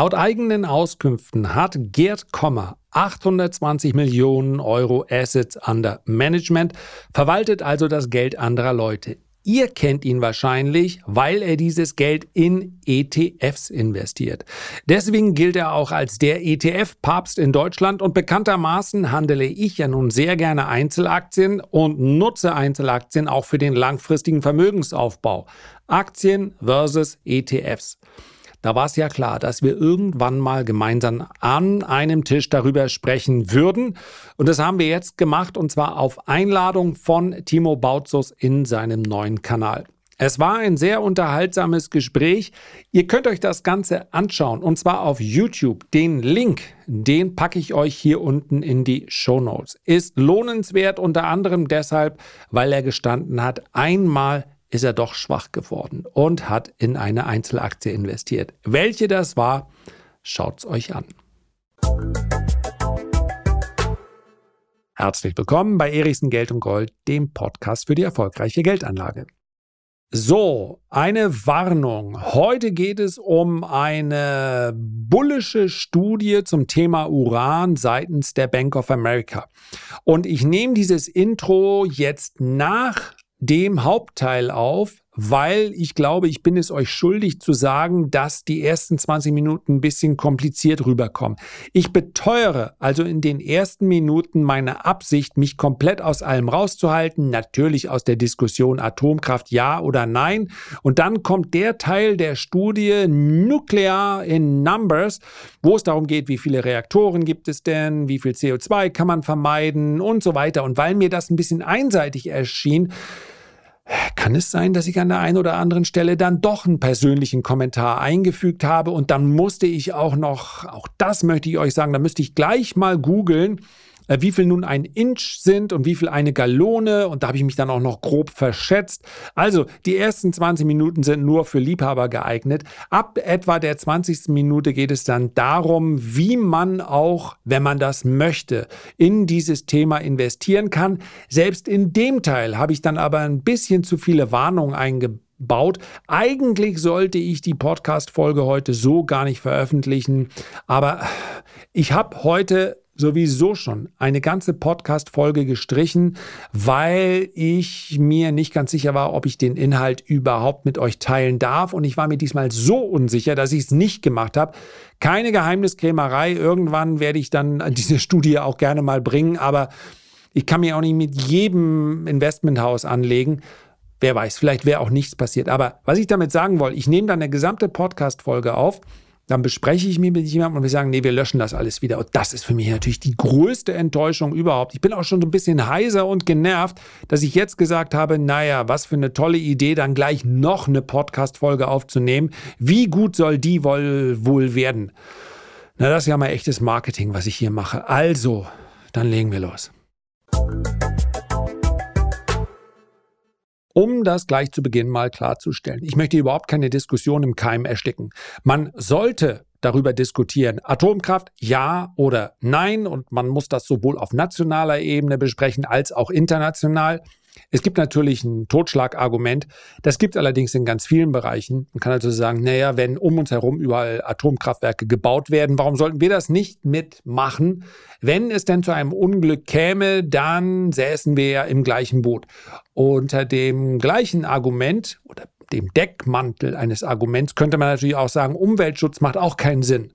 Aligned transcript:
Laut 0.00 0.14
eigenen 0.14 0.64
Auskünften 0.64 1.54
hat 1.54 1.78
Gerd 1.92 2.32
Kommer 2.32 2.78
820 2.92 3.92
Millionen 3.92 4.58
Euro 4.58 5.04
Assets 5.10 5.58
under 5.68 6.00
Management, 6.06 6.72
verwaltet 7.12 7.60
also 7.60 7.86
das 7.86 8.08
Geld 8.08 8.38
anderer 8.38 8.72
Leute. 8.72 9.18
Ihr 9.44 9.68
kennt 9.68 10.06
ihn 10.06 10.22
wahrscheinlich, 10.22 11.02
weil 11.04 11.42
er 11.42 11.58
dieses 11.58 11.96
Geld 11.96 12.26
in 12.32 12.80
ETFs 12.86 13.68
investiert. 13.68 14.46
Deswegen 14.86 15.34
gilt 15.34 15.56
er 15.56 15.74
auch 15.74 15.92
als 15.92 16.16
der 16.16 16.46
ETF-Papst 16.46 17.38
in 17.38 17.52
Deutschland 17.52 18.00
und 18.00 18.14
bekanntermaßen 18.14 19.12
handele 19.12 19.44
ich 19.44 19.76
ja 19.76 19.86
nun 19.86 20.08
sehr 20.08 20.36
gerne 20.36 20.66
Einzelaktien 20.66 21.60
und 21.60 22.00
nutze 22.00 22.54
Einzelaktien 22.54 23.28
auch 23.28 23.44
für 23.44 23.58
den 23.58 23.74
langfristigen 23.74 24.40
Vermögensaufbau. 24.40 25.44
Aktien 25.88 26.54
versus 26.62 27.18
ETFs. 27.26 27.98
Da 28.62 28.74
war 28.74 28.86
es 28.86 28.96
ja 28.96 29.08
klar, 29.08 29.38
dass 29.38 29.62
wir 29.62 29.76
irgendwann 29.76 30.38
mal 30.38 30.64
gemeinsam 30.64 31.26
an 31.40 31.82
einem 31.82 32.24
Tisch 32.24 32.50
darüber 32.50 32.88
sprechen 32.88 33.52
würden. 33.52 33.96
Und 34.36 34.48
das 34.48 34.58
haben 34.58 34.78
wir 34.78 34.88
jetzt 34.88 35.16
gemacht 35.16 35.56
und 35.56 35.72
zwar 35.72 35.98
auf 35.98 36.28
Einladung 36.28 36.94
von 36.94 37.44
Timo 37.44 37.76
Bautzus 37.76 38.30
in 38.30 38.64
seinem 38.64 39.02
neuen 39.02 39.42
Kanal. 39.42 39.84
Es 40.22 40.38
war 40.38 40.58
ein 40.58 40.76
sehr 40.76 41.00
unterhaltsames 41.00 41.88
Gespräch. 41.88 42.52
Ihr 42.92 43.06
könnt 43.06 43.26
euch 43.26 43.40
das 43.40 43.62
Ganze 43.62 44.12
anschauen 44.12 44.62
und 44.62 44.78
zwar 44.78 45.00
auf 45.00 45.18
YouTube. 45.18 45.90
Den 45.92 46.20
Link, 46.20 46.60
den 46.86 47.34
packe 47.36 47.58
ich 47.58 47.72
euch 47.72 47.96
hier 47.96 48.20
unten 48.20 48.62
in 48.62 48.84
die 48.84 49.06
Show 49.08 49.40
Notes. 49.40 49.80
Ist 49.86 50.18
lohnenswert 50.18 50.98
unter 50.98 51.24
anderem 51.24 51.68
deshalb, 51.68 52.20
weil 52.50 52.70
er 52.74 52.82
gestanden 52.82 53.42
hat, 53.42 53.62
einmal 53.72 54.44
ist 54.70 54.84
er 54.84 54.92
doch 54.92 55.14
schwach 55.14 55.52
geworden 55.52 56.04
und 56.12 56.48
hat 56.48 56.72
in 56.78 56.96
eine 56.96 57.26
Einzelaktie 57.26 57.92
investiert. 57.92 58.54
Welche 58.64 59.08
das 59.08 59.36
war, 59.36 59.68
schaut's 60.22 60.64
euch 60.64 60.94
an. 60.94 61.04
Herzlich 64.94 65.36
willkommen 65.36 65.78
bei 65.78 65.90
Erichsen 65.90 66.30
Geld 66.30 66.52
und 66.52 66.60
Gold, 66.60 66.92
dem 67.08 67.32
Podcast 67.32 67.86
für 67.86 67.94
die 67.94 68.02
erfolgreiche 68.02 68.62
Geldanlage. 68.62 69.26
So, 70.12 70.82
eine 70.88 71.46
Warnung. 71.46 72.34
Heute 72.34 72.72
geht 72.72 72.98
es 72.98 73.16
um 73.16 73.62
eine 73.62 74.72
bullische 74.74 75.68
Studie 75.68 76.42
zum 76.42 76.66
Thema 76.66 77.06
Uran 77.06 77.76
seitens 77.76 78.34
der 78.34 78.48
Bank 78.48 78.74
of 78.74 78.90
America. 78.90 79.48
Und 80.02 80.26
ich 80.26 80.44
nehme 80.44 80.74
dieses 80.74 81.06
Intro 81.06 81.86
jetzt 81.86 82.40
nach 82.40 83.14
dem 83.40 83.84
Hauptteil 83.84 84.50
auf, 84.50 85.02
weil 85.16 85.72
ich 85.74 85.94
glaube, 85.94 86.28
ich 86.28 86.42
bin 86.42 86.56
es 86.56 86.70
euch 86.70 86.88
schuldig 86.88 87.40
zu 87.40 87.52
sagen, 87.52 88.10
dass 88.10 88.44
die 88.44 88.62
ersten 88.62 88.96
20 88.96 89.32
Minuten 89.32 89.76
ein 89.76 89.80
bisschen 89.80 90.16
kompliziert 90.16 90.86
rüberkommen. 90.86 91.36
Ich 91.72 91.92
beteuere 91.92 92.74
also 92.78 93.02
in 93.02 93.20
den 93.20 93.40
ersten 93.40 93.88
Minuten 93.88 94.42
meine 94.42 94.84
Absicht, 94.84 95.36
mich 95.36 95.56
komplett 95.56 96.00
aus 96.00 96.22
allem 96.22 96.48
rauszuhalten, 96.48 97.28
natürlich 97.28 97.88
aus 97.88 98.04
der 98.04 98.16
Diskussion 98.16 98.78
Atomkraft 98.78 99.50
ja 99.50 99.80
oder 99.80 100.06
nein. 100.06 100.48
Und 100.82 100.98
dann 101.00 101.22
kommt 101.22 101.54
der 101.54 101.78
Teil 101.78 102.16
der 102.16 102.36
Studie 102.36 103.06
Nuclear 103.08 104.24
in 104.24 104.62
Numbers, 104.62 105.18
wo 105.62 105.76
es 105.76 105.82
darum 105.82 106.06
geht, 106.06 106.28
wie 106.28 106.38
viele 106.38 106.64
Reaktoren 106.64 107.24
gibt 107.24 107.48
es 107.48 107.62
denn, 107.62 108.08
wie 108.08 108.20
viel 108.20 108.32
CO2 108.32 108.90
kann 108.90 109.08
man 109.08 109.22
vermeiden 109.22 110.00
und 110.00 110.22
so 110.22 110.34
weiter. 110.34 110.62
Und 110.62 110.76
weil 110.76 110.94
mir 110.94 111.10
das 111.10 111.30
ein 111.30 111.36
bisschen 111.36 111.62
einseitig 111.62 112.28
erschien, 112.28 112.92
kann 114.14 114.34
es 114.34 114.50
sein, 114.50 114.72
dass 114.72 114.86
ich 114.86 115.00
an 115.00 115.08
der 115.08 115.18
einen 115.18 115.36
oder 115.36 115.54
anderen 115.54 115.84
Stelle 115.84 116.16
dann 116.16 116.40
doch 116.40 116.66
einen 116.66 116.80
persönlichen 116.80 117.42
Kommentar 117.42 118.00
eingefügt 118.00 118.64
habe 118.64 118.90
und 118.90 119.10
dann 119.10 119.26
musste 119.26 119.66
ich 119.66 119.92
auch 119.92 120.16
noch, 120.16 120.64
auch 120.64 120.86
das 120.98 121.22
möchte 121.22 121.48
ich 121.48 121.58
euch 121.58 121.74
sagen, 121.74 121.92
da 121.92 121.98
müsste 121.98 122.22
ich 122.22 122.34
gleich 122.34 122.76
mal 122.76 122.98
googeln, 122.98 123.60
wie 124.18 124.32
viel 124.32 124.46
nun 124.46 124.64
ein 124.64 124.84
Inch 124.84 125.38
sind 125.40 125.72
und 125.72 125.84
wie 125.84 125.94
viel 125.94 126.08
eine 126.08 126.32
Gallone. 126.32 127.08
Und 127.08 127.22
da 127.22 127.28
habe 127.28 127.36
ich 127.36 127.44
mich 127.44 127.56
dann 127.56 127.70
auch 127.70 127.80
noch 127.80 128.00
grob 128.00 128.30
verschätzt. 128.30 129.04
Also 129.34 129.66
die 129.86 129.96
ersten 129.96 130.32
20 130.32 130.66
Minuten 130.66 131.02
sind 131.02 131.24
nur 131.24 131.44
für 131.44 131.58
Liebhaber 131.58 132.08
geeignet. 132.08 132.64
Ab 132.90 133.18
etwa 133.22 133.58
der 133.58 133.76
20. 133.76 134.28
Minute 134.28 134.72
geht 134.72 134.90
es 134.90 135.04
dann 135.04 135.34
darum, 135.34 135.96
wie 136.00 136.36
man 136.36 136.80
auch, 136.80 137.36
wenn 137.44 137.62
man 137.62 137.78
das 137.78 138.04
möchte, 138.04 138.66
in 138.96 139.26
dieses 139.26 139.66
Thema 139.66 139.98
investieren 139.98 140.70
kann. 140.70 140.98
Selbst 141.28 141.68
in 141.68 141.92
dem 141.92 142.22
Teil 142.22 142.58
habe 142.58 142.72
ich 142.72 142.82
dann 142.82 142.98
aber 142.98 143.20
ein 143.20 143.42
bisschen 143.42 143.84
zu 143.84 143.96
viele 143.96 144.32
Warnungen 144.32 144.74
eingebaut. 144.74 145.78
Eigentlich 146.06 146.78
sollte 146.78 147.18
ich 147.18 147.40
die 147.40 147.54
Podcast-Folge 147.54 148.44
heute 148.44 148.74
so 148.74 149.04
gar 149.04 149.24
nicht 149.24 149.40
veröffentlichen, 149.40 150.28
aber 150.66 151.00
ich 151.72 151.92
habe 151.92 152.24
heute 152.24 152.79
sowieso 153.00 153.54
schon 153.54 153.88
eine 153.98 154.20
ganze 154.20 154.54
Podcast-Folge 154.54 155.44
gestrichen, 155.46 156.16
weil 156.52 157.30
ich 157.34 157.98
mir 157.98 158.30
nicht 158.30 158.52
ganz 158.52 158.70
sicher 158.70 158.94
war, 158.94 159.12
ob 159.12 159.26
ich 159.26 159.38
den 159.38 159.56
Inhalt 159.56 160.00
überhaupt 160.00 160.66
mit 160.66 160.78
euch 160.78 160.98
teilen 160.98 161.38
darf. 161.38 161.72
Und 161.72 161.84
ich 161.84 161.96
war 161.96 162.06
mir 162.06 162.18
diesmal 162.18 162.52
so 162.52 162.78
unsicher, 162.78 163.34
dass 163.34 163.52
ich 163.52 163.64
es 163.64 163.70
nicht 163.70 164.02
gemacht 164.02 164.36
habe. 164.36 164.52
Keine 165.00 165.32
Geheimniskrämerei. 165.32 166.32
Irgendwann 166.32 167.00
werde 167.00 167.18
ich 167.18 167.30
dann 167.30 167.62
diese 167.74 167.98
Studie 167.98 168.38
auch 168.38 168.58
gerne 168.58 168.82
mal 168.82 169.00
bringen, 169.00 169.36
aber 169.36 169.70
ich 170.32 170.46
kann 170.46 170.60
mir 170.60 170.76
auch 170.76 170.80
nicht 170.80 170.94
mit 170.94 171.20
jedem 171.22 172.06
Investmenthaus 172.06 172.84
anlegen. 172.84 173.40
Wer 174.00 174.14
weiß, 174.14 174.38
vielleicht 174.38 174.64
wäre 174.64 174.80
auch 174.80 174.90
nichts 174.90 175.16
passiert. 175.16 175.48
Aber 175.48 175.80
was 175.84 175.98
ich 175.98 176.06
damit 176.06 176.30
sagen 176.30 176.60
wollte, 176.60 176.76
ich 176.76 176.86
nehme 176.86 177.08
dann 177.08 177.20
eine 177.20 177.28
gesamte 177.28 177.68
Podcast-Folge 177.68 178.54
auf 178.54 178.80
dann 179.30 179.42
bespreche 179.42 179.88
ich 179.88 180.00
mich 180.00 180.10
mit 180.10 180.26
jemandem 180.26 180.56
und 180.56 180.62
wir 180.64 180.70
sagen, 180.70 180.90
nee, 180.90 181.04
wir 181.04 181.12
löschen 181.12 181.38
das 181.38 181.54
alles 181.54 181.82
wieder. 181.82 181.98
Und 181.98 182.08
das 182.12 182.32
ist 182.32 182.44
für 182.44 182.52
mich 182.52 182.68
natürlich 182.68 182.98
die 182.98 183.16
größte 183.16 183.72
Enttäuschung 183.72 184.34
überhaupt. 184.34 184.74
Ich 184.74 184.80
bin 184.80 184.92
auch 184.92 185.04
schon 185.04 185.20
so 185.20 185.26
ein 185.28 185.30
bisschen 185.30 185.68
heiser 185.68 186.06
und 186.06 186.26
genervt, 186.26 186.80
dass 187.06 187.22
ich 187.22 187.36
jetzt 187.36 187.56
gesagt 187.56 187.94
habe, 187.94 188.18
naja, 188.18 188.66
was 188.68 188.86
für 188.86 188.96
eine 188.96 189.12
tolle 189.12 189.38
Idee, 189.38 189.76
dann 189.76 189.94
gleich 189.94 190.24
noch 190.24 190.66
eine 190.66 190.82
Podcast-Folge 190.82 191.68
aufzunehmen. 191.68 192.30
Wie 192.58 192.86
gut 192.86 193.14
soll 193.14 193.38
die 193.38 193.62
wohl, 193.62 194.16
wohl 194.26 194.56
werden? 194.56 194.90
Na, 195.78 195.90
das 195.90 196.02
ist 196.04 196.08
ja 196.08 196.16
mal 196.16 196.26
echtes 196.26 196.60
Marketing, 196.60 197.14
was 197.14 197.26
ich 197.26 197.36
hier 197.36 197.50
mache. 197.50 197.88
Also, 197.88 198.46
dann 198.92 199.08
legen 199.08 199.30
wir 199.30 199.40
los. 199.40 199.70
Um 203.72 204.04
das 204.04 204.26
gleich 204.26 204.50
zu 204.52 204.62
Beginn 204.62 204.88
mal 204.88 205.10
klarzustellen. 205.10 205.84
Ich 205.84 205.96
möchte 205.96 206.18
überhaupt 206.18 206.48
keine 206.48 206.70
Diskussion 206.70 207.22
im 207.22 207.36
Keim 207.36 207.64
ersticken. 207.64 208.10
Man 208.42 208.72
sollte 208.74 209.44
darüber 209.60 209.92
diskutieren, 209.92 210.60
Atomkraft 210.62 211.30
ja 211.38 211.92
oder 211.96 212.34
nein, 212.40 212.86
und 212.86 213.12
man 213.12 213.28
muss 213.28 213.48
das 213.48 213.66
sowohl 213.66 213.98
auf 213.98 214.12
nationaler 214.12 214.80
Ebene 214.80 215.18
besprechen 215.18 215.64
als 215.64 215.92
auch 215.92 216.10
international. 216.10 217.02
Es 217.50 217.62
gibt 217.62 217.78
natürlich 217.78 218.24
ein 218.24 218.48
Totschlagargument. 218.48 219.46
Das 219.82 219.98
gibt 219.98 220.14
es 220.14 220.18
allerdings 220.18 220.54
in 220.54 220.64
ganz 220.64 220.86
vielen 220.86 221.12
Bereichen. 221.12 221.68
Man 221.72 221.80
kann 221.80 221.92
also 221.92 222.10
sagen, 222.10 222.42
naja, 222.42 222.76
wenn 222.76 222.98
um 222.98 223.18
uns 223.18 223.30
herum 223.30 223.58
überall 223.58 224.02
Atomkraftwerke 224.04 224.86
gebaut 224.86 225.30
werden, 225.30 225.58
warum 225.58 225.76
sollten 225.76 226.00
wir 226.00 226.08
das 226.08 226.28
nicht 226.28 226.64
mitmachen? 226.64 227.64
Wenn 228.00 228.30
es 228.30 228.44
denn 228.44 228.62
zu 228.62 228.72
einem 228.72 228.92
Unglück 228.92 229.46
käme, 229.46 230.04
dann 230.04 230.72
säßen 230.72 231.16
wir 231.16 231.30
ja 231.30 231.42
im 231.44 231.64
gleichen 231.64 232.02
Boot. 232.02 232.26
Unter 232.74 233.24
dem 233.24 233.78
gleichen 233.78 234.24
Argument 234.24 235.00
oder 235.04 235.24
dem 235.52 235.72
Deckmantel 235.74 236.56
eines 236.56 236.82
Arguments 236.82 237.34
könnte 237.34 237.58
man 237.58 237.68
natürlich 237.68 237.96
auch 237.96 238.08
sagen, 238.08 238.36
Umweltschutz 238.36 239.00
macht 239.00 239.16
auch 239.16 239.36
keinen 239.36 239.62
Sinn. 239.62 239.92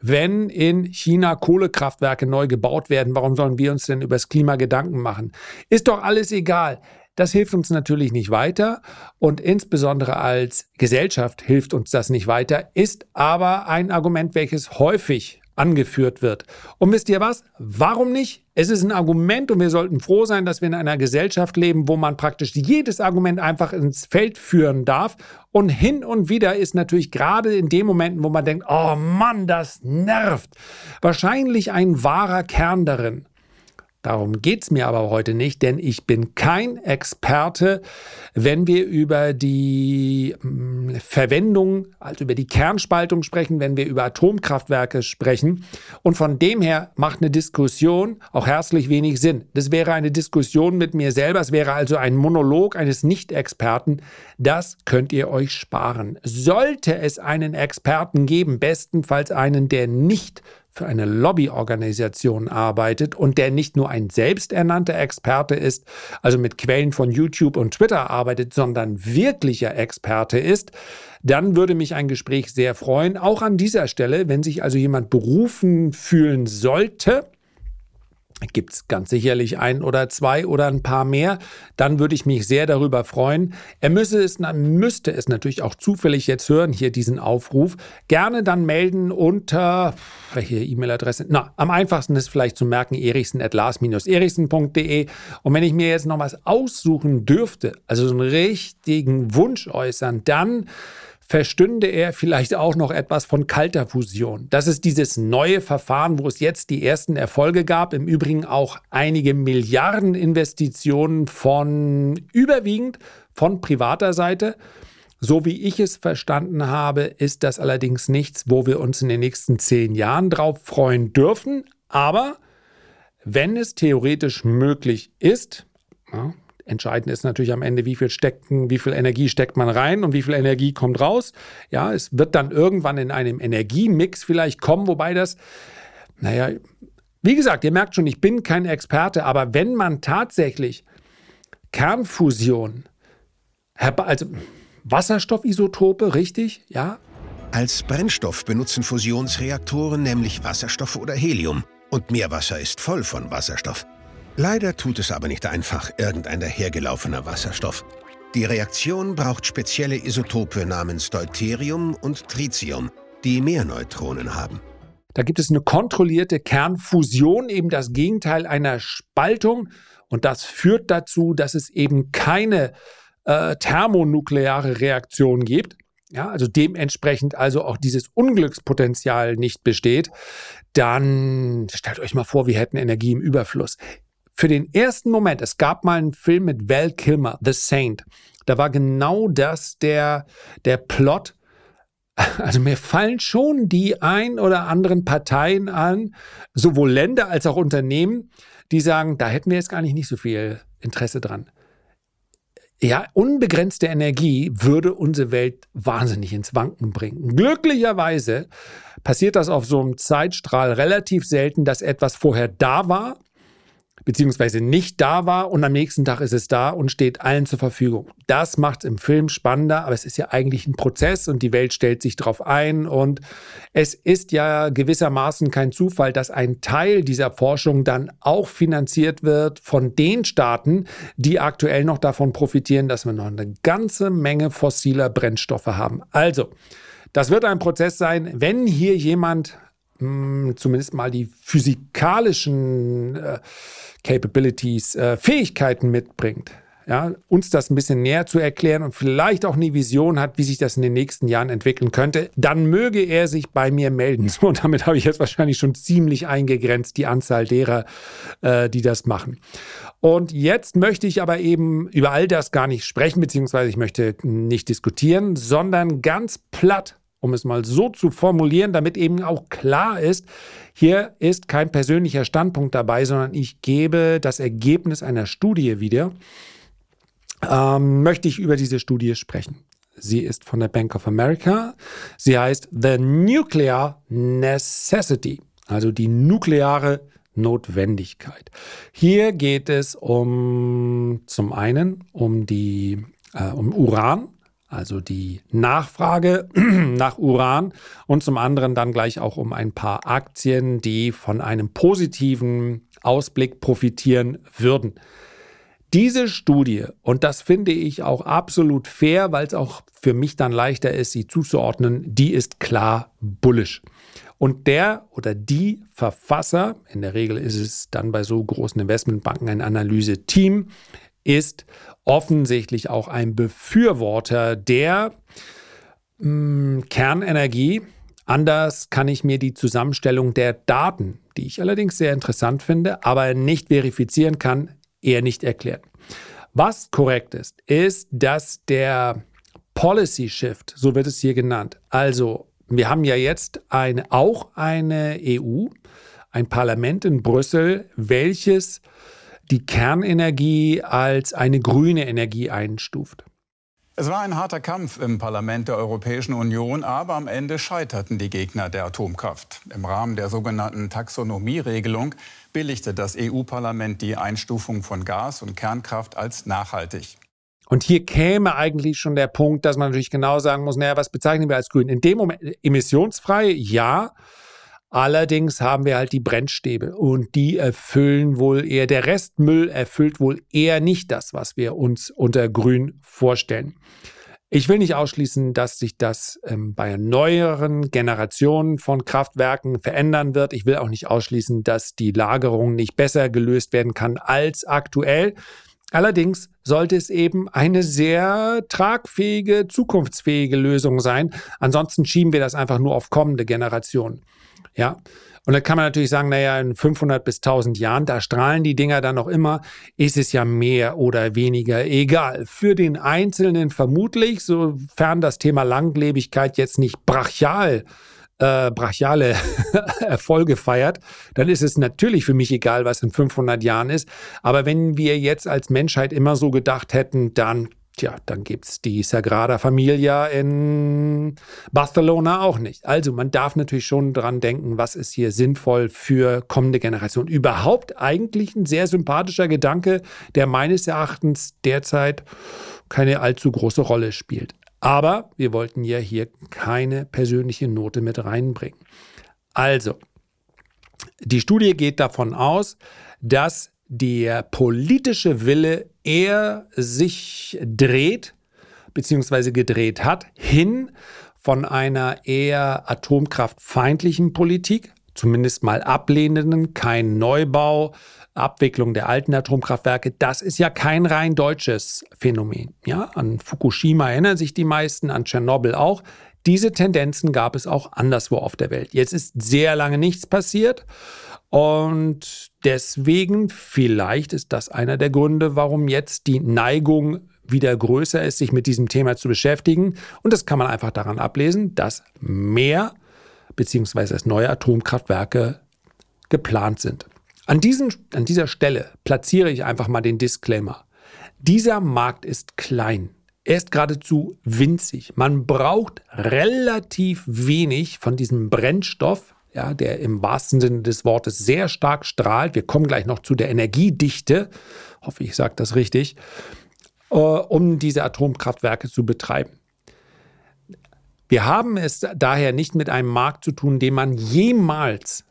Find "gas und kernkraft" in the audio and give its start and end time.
365.04-366.16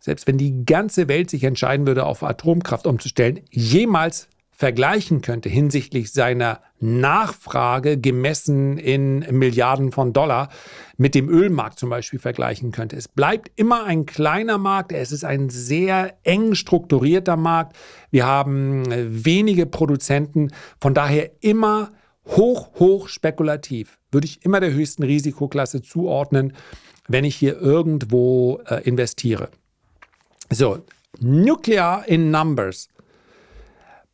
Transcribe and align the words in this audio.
selbst 0.00 0.26
wenn 0.26 0.36
die 0.36 0.64
ganze 0.64 1.06
Welt 1.06 1.30
sich 1.30 1.44
entscheiden 1.44 1.86
würde, 1.86 2.06
auf 2.06 2.24
Atomkraft 2.24 2.86
umzustellen, 2.86 3.40
jemals 3.50 4.28
vergleichen 4.56 5.20
könnte 5.20 5.48
hinsichtlich 5.48 6.12
seiner 6.12 6.60
Nachfrage 6.78 7.98
gemessen 7.98 8.78
in 8.78 9.18
Milliarden 9.36 9.90
von 9.90 10.12
Dollar 10.12 10.48
mit 10.96 11.16
dem 11.16 11.28
Ölmarkt 11.28 11.78
zum 11.78 11.90
Beispiel 11.90 12.20
vergleichen 12.20 12.70
könnte. 12.70 12.94
Es 12.94 13.08
bleibt 13.08 13.50
immer 13.56 13.84
ein 13.84 14.06
kleiner 14.06 14.58
Markt, 14.58 14.92
es 14.92 15.10
ist 15.10 15.24
ein 15.24 15.50
sehr 15.50 16.16
eng 16.22 16.54
strukturierter 16.54 17.36
Markt. 17.36 17.76
Wir 18.10 18.26
haben 18.26 18.90
äh, 18.92 19.24
wenige 19.24 19.66
Produzenten, 19.66 20.50
von 20.80 20.94
daher 20.94 21.32
immer 21.40 21.90
hoch, 22.26 22.78
hoch 22.78 23.08
spekulativ. 23.08 23.98
Würde 24.12 24.26
ich 24.26 24.44
immer 24.44 24.60
der 24.60 24.72
höchsten 24.72 25.02
Risikoklasse 25.02 25.82
zuordnen, 25.82 26.54
wenn 27.08 27.24
ich 27.24 27.34
hier 27.34 27.60
irgendwo 27.60 28.60
äh, 28.66 28.82
investiere. 28.84 29.48
So, 30.50 30.78
Nuclear 31.18 32.06
in 32.06 32.30
Numbers. 32.30 32.88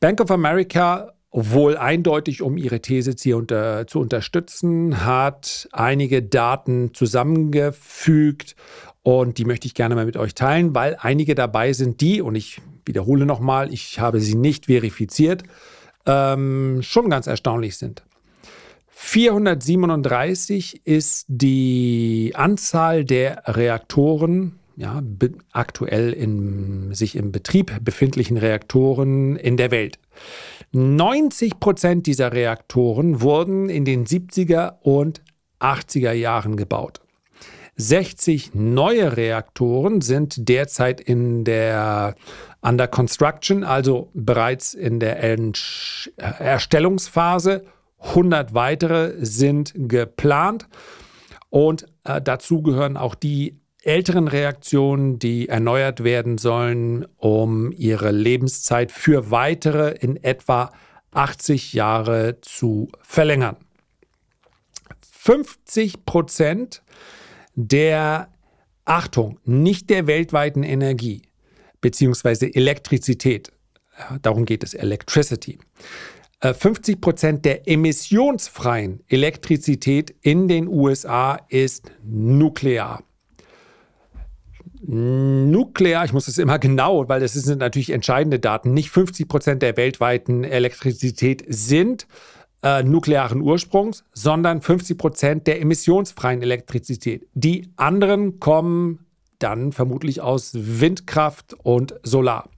Bank 0.01 0.23
of 0.23 0.31
America 0.31 1.13
wohl 1.31 1.77
eindeutig, 1.77 2.43
um 2.43 2.57
ihre 2.57 2.81
These 2.81 3.15
hier 3.19 3.37
unter, 3.37 3.87
zu 3.87 4.01
unterstützen, 4.01 5.05
hat 5.05 5.69
einige 5.73 6.23
Daten 6.23 6.95
zusammengefügt 6.95 8.57
und 9.03 9.39
die 9.39 9.45
möchte 9.45 9.67
ich 9.67 9.75
gerne 9.75 9.95
mal 9.95 10.07
mit 10.07 10.17
euch 10.17 10.35
teilen, 10.35 10.75
weil 10.75 10.97
einige 10.99 11.35
dabei 11.35 11.75
sind, 11.75 12.01
die, 12.01 12.21
und 12.23 12.35
ich 12.35 12.61
wiederhole 12.87 13.27
nochmal, 13.27 13.73
ich 13.73 14.01
habe 14.01 14.21
sie 14.21 14.35
nicht 14.35 14.67
verifiziert, 14.67 15.43
ähm, 16.07 16.81
schon 16.83 17.11
ganz 17.11 17.27
erstaunlich 17.27 17.77
sind. 17.77 18.03
437 18.89 20.87
ist 20.87 21.27
die 21.29 22.33
Anzahl 22.35 23.05
der 23.05 23.43
Reaktoren 23.47 24.60
ja, 24.81 25.03
aktuell 25.53 26.13
in 26.13 26.95
sich 26.95 27.15
im 27.15 27.33
Betrieb 27.33 27.85
befindlichen 27.85 28.39
Reaktoren 28.39 29.37
in 29.37 29.59
der 29.59 29.71
Welt. 29.71 29.99
90 30.73 31.61
Prozent 31.61 32.07
dieser 32.07 32.33
Reaktoren 32.33 33.21
wurden 33.21 33.69
in 33.69 33.85
den 33.85 34.07
70er 34.07 34.81
und 34.81 35.21
80er 35.61 36.13
Jahren 36.13 36.57
gebaut. 36.57 37.01
60 37.77 38.55
neue 38.55 39.17
Reaktoren 39.19 40.01
sind 40.01 40.49
derzeit 40.49 41.01
in 41.01 41.45
der 41.45 42.15
Under 42.63 42.89
Construction, 42.89 43.65
also 43.65 44.11
bereits 44.15 44.73
in 44.73 44.99
der 44.99 45.23
Erstellungsphase. 46.19 47.65
100 47.99 48.55
weitere 48.55 49.15
sind 49.19 49.73
geplant 49.77 50.69
und 51.51 51.87
äh, 52.05 52.21
dazu 52.23 52.63
gehören 52.63 52.97
auch 52.97 53.15
die 53.15 53.60
älteren 53.83 54.29
Reaktionen, 54.29 55.19
die 55.19 55.49
erneuert 55.49 56.05
werden 56.05 56.39
sollen, 56.39 57.07
um 57.17 57.73
ihre 57.73 58.11
Lebenszeit 58.11 58.93
für 58.93 59.31
weitere 59.31 59.91
in 59.93 60.17
etwa 60.23 60.73
80 61.13 61.73
Jahre 61.73 62.41
zu 62.41 62.89
verlängern. 63.03 63.57
50 65.13 66.05
Prozent 66.05 66.83
der 67.55 68.29
Achtung, 68.85 69.39
nicht 69.45 69.91
der 69.91 70.07
weltweiten 70.07 70.63
Energie 70.63 71.23
beziehungsweise 71.81 72.55
Elektrizität, 72.55 73.53
darum 74.23 74.45
geht 74.45 74.63
es, 74.65 74.75
Electricity, 74.75 75.59
50 76.43 76.95
äh, 76.95 76.99
Prozent 76.99 77.45
der 77.45 77.69
emissionsfreien 77.69 79.03
Elektrizität 79.09 80.15
in 80.23 80.49
den 80.49 80.69
USA 80.69 81.39
ist 81.49 81.91
nuklear. 82.03 83.03
Nuklear, 84.83 86.05
ich 86.05 86.13
muss 86.13 86.27
es 86.27 86.39
immer 86.39 86.59
genau, 86.59 87.09
weil 87.09 87.21
das 87.21 87.35
sind 87.35 87.59
natürlich 87.59 87.91
entscheidende 87.91 88.39
Daten, 88.39 88.73
nicht 88.73 88.91
50 88.91 89.29
Prozent 89.29 89.63
der 89.63 89.77
weltweiten 89.77 90.43
Elektrizität 90.43 91.45
sind 91.49 92.07
äh, 92.63 92.83
nuklearen 92.83 93.43
Ursprungs, 93.43 94.05
sondern 94.13 94.63
50 94.63 94.97
Prozent 94.97 95.47
der 95.47 95.61
emissionsfreien 95.61 96.43
Elektrizität. 96.43 97.27
Die 97.35 97.73
anderen 97.77 98.41
kommen 98.41 99.07
dann 99.39 99.73
vermutlich 99.73 100.21
aus 100.21 100.53
Windkraft 100.55 101.55
und 101.63 101.95
Solar. 102.03 102.49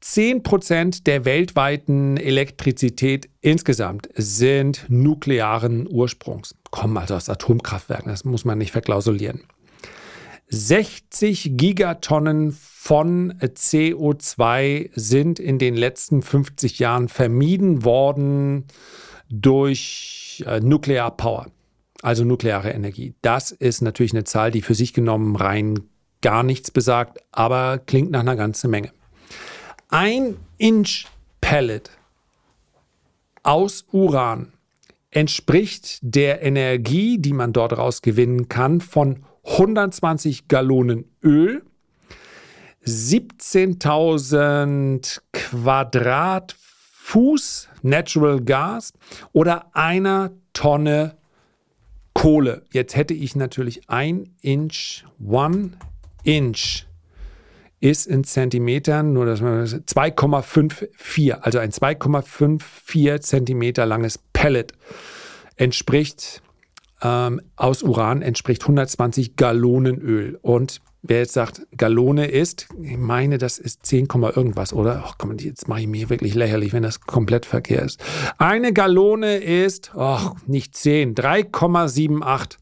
10 0.00 0.42
Prozent 0.42 1.06
der 1.06 1.24
weltweiten 1.24 2.16
Elektrizität 2.16 3.28
insgesamt 3.40 4.08
sind 4.14 4.86
nuklearen 4.88 5.86
Ursprungs, 5.90 6.54
kommen 6.70 6.96
also 6.96 7.14
aus 7.14 7.28
Atomkraftwerken, 7.28 8.10
das 8.10 8.24
muss 8.24 8.44
man 8.44 8.58
nicht 8.58 8.70
verklausulieren. 8.70 9.42
60 10.50 11.52
Gigatonnen 11.56 12.52
von 12.52 13.34
CO2 13.34 14.90
sind 14.94 15.38
in 15.38 15.58
den 15.58 15.76
letzten 15.76 16.22
50 16.22 16.78
Jahren 16.78 17.08
vermieden 17.08 17.84
worden 17.84 18.64
durch 19.28 20.42
äh, 20.46 20.60
Nuclear 20.60 21.10
Power, 21.10 21.50
also 22.02 22.24
nukleare 22.24 22.70
Energie. 22.70 23.14
Das 23.20 23.50
ist 23.50 23.82
natürlich 23.82 24.12
eine 24.12 24.24
Zahl, 24.24 24.50
die 24.50 24.62
für 24.62 24.74
sich 24.74 24.94
genommen 24.94 25.36
rein 25.36 25.80
gar 26.22 26.42
nichts 26.42 26.70
besagt, 26.70 27.18
aber 27.30 27.78
klingt 27.78 28.10
nach 28.10 28.20
einer 28.20 28.36
ganzen 28.36 28.70
Menge. 28.70 28.90
Ein 29.90 30.36
Inch 30.56 31.06
Pellet 31.40 31.90
aus 33.42 33.86
Uran 33.92 34.52
entspricht 35.10 35.98
der 36.02 36.42
Energie, 36.42 37.18
die 37.18 37.32
man 37.32 37.52
dort 37.52 37.76
rausgewinnen 37.76 38.48
kann, 38.48 38.80
von 38.80 39.24
120 39.50 40.48
Gallonen 40.48 41.04
Öl, 41.22 41.62
17.000 42.84 45.20
Quadratfuß 45.32 47.68
Natural 47.82 48.40
Gas 48.40 48.92
oder 49.32 49.74
einer 49.74 50.32
Tonne 50.52 51.16
Kohle. 52.14 52.64
Jetzt 52.72 52.96
hätte 52.96 53.14
ich 53.14 53.36
natürlich 53.36 53.88
ein 53.88 54.34
Inch, 54.40 55.04
one 55.24 55.70
Inch 56.24 56.88
ist 57.80 58.06
in 58.06 58.24
Zentimetern, 58.24 59.12
nur 59.12 59.24
dass 59.24 59.40
man 59.40 59.64
2,54, 59.64 61.32
also 61.32 61.58
ein 61.58 61.70
2,54 61.70 63.20
Zentimeter 63.20 63.86
langes 63.86 64.18
Pellet 64.32 64.72
entspricht 65.56 66.42
ähm, 67.02 67.40
aus 67.56 67.82
Uran 67.82 68.22
entspricht 68.22 68.62
120 68.62 69.36
Gallonen 69.36 70.00
Öl. 70.00 70.38
Und 70.42 70.80
wer 71.02 71.18
jetzt 71.18 71.32
sagt, 71.32 71.66
Gallone 71.76 72.26
ist, 72.26 72.68
ich 72.82 72.96
meine, 72.96 73.38
das 73.38 73.58
ist 73.58 73.86
10, 73.86 74.08
irgendwas, 74.34 74.72
oder? 74.72 75.04
Ach 75.06 75.14
komm, 75.18 75.36
jetzt 75.38 75.68
mache 75.68 75.80
ich 75.80 75.86
mich 75.86 76.10
wirklich 76.10 76.34
lächerlich, 76.34 76.72
wenn 76.72 76.82
das 76.82 77.00
komplett 77.00 77.46
verkehrt 77.46 77.84
ist. 77.84 78.04
Eine 78.38 78.72
Gallone 78.72 79.36
ist, 79.36 79.92
ach, 79.96 80.34
nicht 80.46 80.76
10, 80.76 81.14
3,78. 81.14 82.56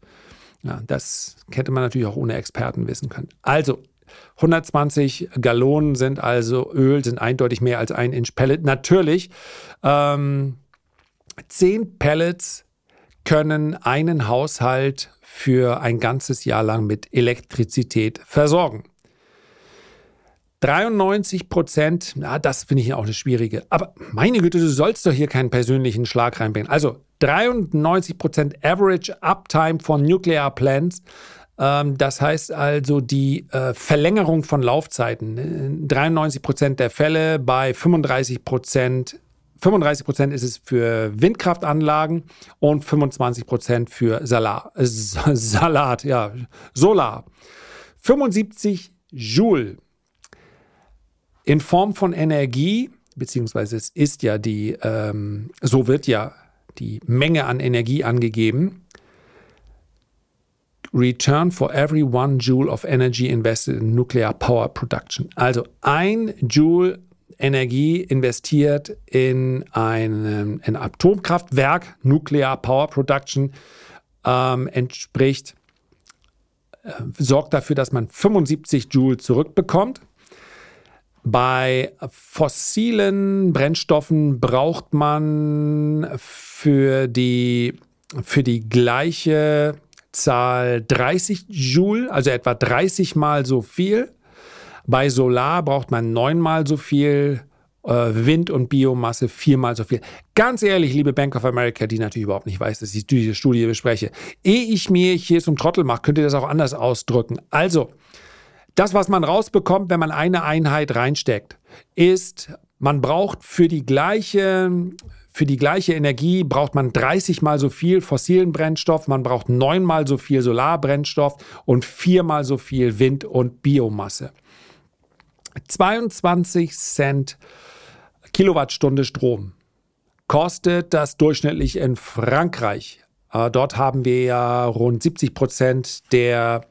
Ja, 0.63 0.83
das 0.87 1.37
hätte 1.53 1.71
man 1.71 1.83
natürlich 1.85 2.07
auch 2.07 2.17
ohne 2.17 2.35
Experten 2.35 2.89
wissen 2.89 3.09
können. 3.09 3.29
Also, 3.43 3.79
120 4.37 5.31
Gallonen 5.41 5.95
sind 5.95 6.21
also 6.21 6.73
Öl, 6.73 7.05
sind 7.05 7.21
eindeutig 7.21 7.61
mehr 7.61 7.79
als 7.79 7.93
ein 7.93 8.13
Inch 8.13 8.35
Pellet. 8.35 8.65
Natürlich, 8.65 9.31
ähm, 9.83 10.57
10 11.49 11.99
Pellets 11.99 12.66
können 13.27 13.75
einen 13.75 14.29
Haushalt 14.29 15.11
für 15.21 15.83
ein 15.83 16.01
ganzes 16.01 16.47
Jahr 16.47 16.63
lang 16.63 16.87
mit 16.87 17.13
Elektrizität 17.13 18.19
versorgen. 18.25 18.85
93 20.61 21.51
Prozent, 21.51 22.15
na, 22.17 22.39
das 22.39 22.65
finde 22.65 22.83
ich 22.83 22.95
auch 22.95 23.05
eine 23.05 23.13
schwierige. 23.13 23.65
Aber 23.69 23.95
meine 24.13 24.39
Güte, 24.39 24.59
du 24.59 24.69
sollst 24.69 25.05
doch 25.05 25.13
hier 25.13 25.27
keinen 25.27 25.51
persönlichen 25.51 26.07
Schlag 26.07 26.41
reinbringen. 26.41 26.71
Also 26.71 27.01
93 27.19 28.17
Prozent 28.17 28.65
Average 28.65 29.23
Uptime 29.23 29.81
von 29.81 30.03
Nuclear 30.03 30.51
Plants. 30.55 31.03
Ähm, 31.59 31.99
das 31.99 32.21
heißt 32.21 32.53
also 32.53 33.01
die 33.01 33.47
äh, 33.51 33.75
Verlängerung 33.75 34.45
von 34.45 34.63
Laufzeiten. 34.63 35.87
93 35.87 36.41
Prozent 36.41 36.81
der 36.81 36.91
Fälle 36.91 37.39
bei 37.39 37.75
35 37.75 38.45
Prozent 38.45 39.19
35 39.61 40.05
Prozent 40.05 40.33
ist 40.33 40.43
es 40.43 40.59
für 40.59 41.13
Windkraftanlagen 41.21 42.25
und 42.59 42.85
25 42.85 43.47
Prozent 43.47 43.91
für 43.91 44.27
Salat, 44.27 44.71
Salat, 44.77 46.05
ja, 46.05 46.33
Solar. 46.75 47.25
75 47.99 48.93
Joule 49.11 49.79
in 51.45 51.61
Form 51.61 51.95
von 51.95 52.13
Energie, 52.13 52.91
beziehungsweise 53.17 53.77
es 53.77 53.89
ist 53.89 54.23
ja 54.23 54.39
die, 54.39 54.77
ähm, 54.83 55.51
so 55.63 55.87
wird 55.87 56.07
ja 56.07 56.35
die 56.79 57.01
Menge 57.07 57.47
an 57.47 57.61
Energie 57.61 58.05
angegeben. 58.05 58.83
Return 60.93 61.51
for 61.51 61.75
every 61.75 62.03
one 62.03 62.39
Joule 62.39 62.71
of 62.71 62.85
energy 62.85 63.29
invested 63.29 63.77
in 63.77 63.95
nuclear 63.95 64.33
power 64.33 64.69
production. 64.69 65.29
Also 65.35 65.65
ein 65.81 66.35
Joule 66.41 66.99
Energie 67.39 68.01
investiert 68.01 68.97
in 69.07 69.65
ein, 69.73 70.61
ein 70.63 70.77
Atomkraftwerk, 70.77 71.97
Nuclear 72.03 72.57
Power 72.57 72.89
Production, 72.89 73.53
ähm, 74.25 74.69
entspricht, 74.69 75.55
äh, 76.83 76.93
sorgt 77.19 77.55
dafür, 77.55 77.77
dass 77.77 77.93
man 77.93 78.09
75 78.09 78.89
Joule 78.91 79.17
zurückbekommt. 79.17 80.01
Bei 81.23 81.93
fossilen 82.09 83.53
Brennstoffen 83.53 84.39
braucht 84.39 84.95
man 84.95 86.09
für 86.17 87.09
die, 87.09 87.75
für 88.23 88.45
die 88.45 88.69
gleiche 88.69 89.75
Zahl 90.13 90.85
30 90.87 91.47
Joule, 91.49 92.13
also 92.13 92.31
etwa 92.31 92.55
30 92.55 93.17
mal 93.17 93.45
so 93.45 93.61
viel. 93.61 94.13
Bei 94.87 95.09
Solar 95.09 95.63
braucht 95.63 95.91
man 95.91 96.13
neunmal 96.13 96.67
so 96.67 96.77
viel, 96.77 97.43
äh, 97.87 97.91
Wind 98.13 98.51
und 98.51 98.69
Biomasse 98.69 99.29
viermal 99.29 99.77
so 99.77 99.85
viel. 99.85 100.01
Ganz 100.35 100.63
ehrlich, 100.63 100.93
liebe 100.93 101.13
Bank 101.13 101.37
of 101.37 101.45
America, 101.45 101.87
die 101.87 101.99
natürlich 101.99 102.25
überhaupt 102.25 102.47
nicht 102.47 102.61
weiß, 102.61 102.81
dass 102.81 102.95
ich 102.95 103.07
diese 103.07 103.35
Studie 103.35 103.67
bespreche. 103.67 104.11
Ehe 104.45 104.65
ich 104.65 104.91
mir 104.91 105.15
hier 105.15 105.41
zum 105.41 105.57
Trottel 105.57 105.85
mache, 105.85 106.03
könnt 106.03 106.19
ihr 106.19 106.25
das 106.25 106.35
auch 106.35 106.49
anders 106.49 106.75
ausdrücken. 106.75 107.39
Also, 107.51 107.91
das, 108.75 108.93
was 108.93 109.09
man 109.09 109.25
rausbekommt, 109.25 109.89
wenn 109.89 110.01
man 110.01 110.11
eine 110.11 110.43
Einheit 110.43 110.95
reinsteckt, 110.95 111.59
ist, 111.95 112.53
man 112.79 113.01
braucht 113.01 113.43
für 113.43 113.69
die 113.69 113.87
gleiche, 113.87 114.71
für 115.33 115.47
die 115.47 115.57
gleiche 115.57 115.95
Energie 115.95 116.45
braucht 116.45 116.75
man 116.75 116.93
30 116.93 117.41
mal 117.41 117.59
so 117.59 117.71
viel 117.71 118.01
fossilen 118.03 118.53
Brennstoff, 118.53 119.09
man 119.09 119.23
braucht 119.23 119.49
neunmal 119.49 120.07
so 120.07 120.19
viel 120.19 120.43
Solarbrennstoff 120.43 121.37
und 121.65 121.85
viermal 121.85 122.45
so 122.45 122.59
viel 122.59 122.99
Wind 122.99 123.25
und 123.25 123.63
Biomasse. 123.63 124.33
22 125.67 126.77
Cent 126.77 127.39
Kilowattstunde 128.33 129.05
Strom 129.05 129.53
kostet 130.29 130.93
das 130.93 131.17
durchschnittlich 131.17 131.77
in 131.77 131.97
Frankreich. 131.97 133.01
Äh, 133.33 133.51
dort 133.51 133.77
haben 133.77 134.05
wir 134.05 134.25
ja 134.25 134.67
rund 134.67 135.03
70 135.03 135.35
Prozent 135.35 136.13
der 136.13 136.63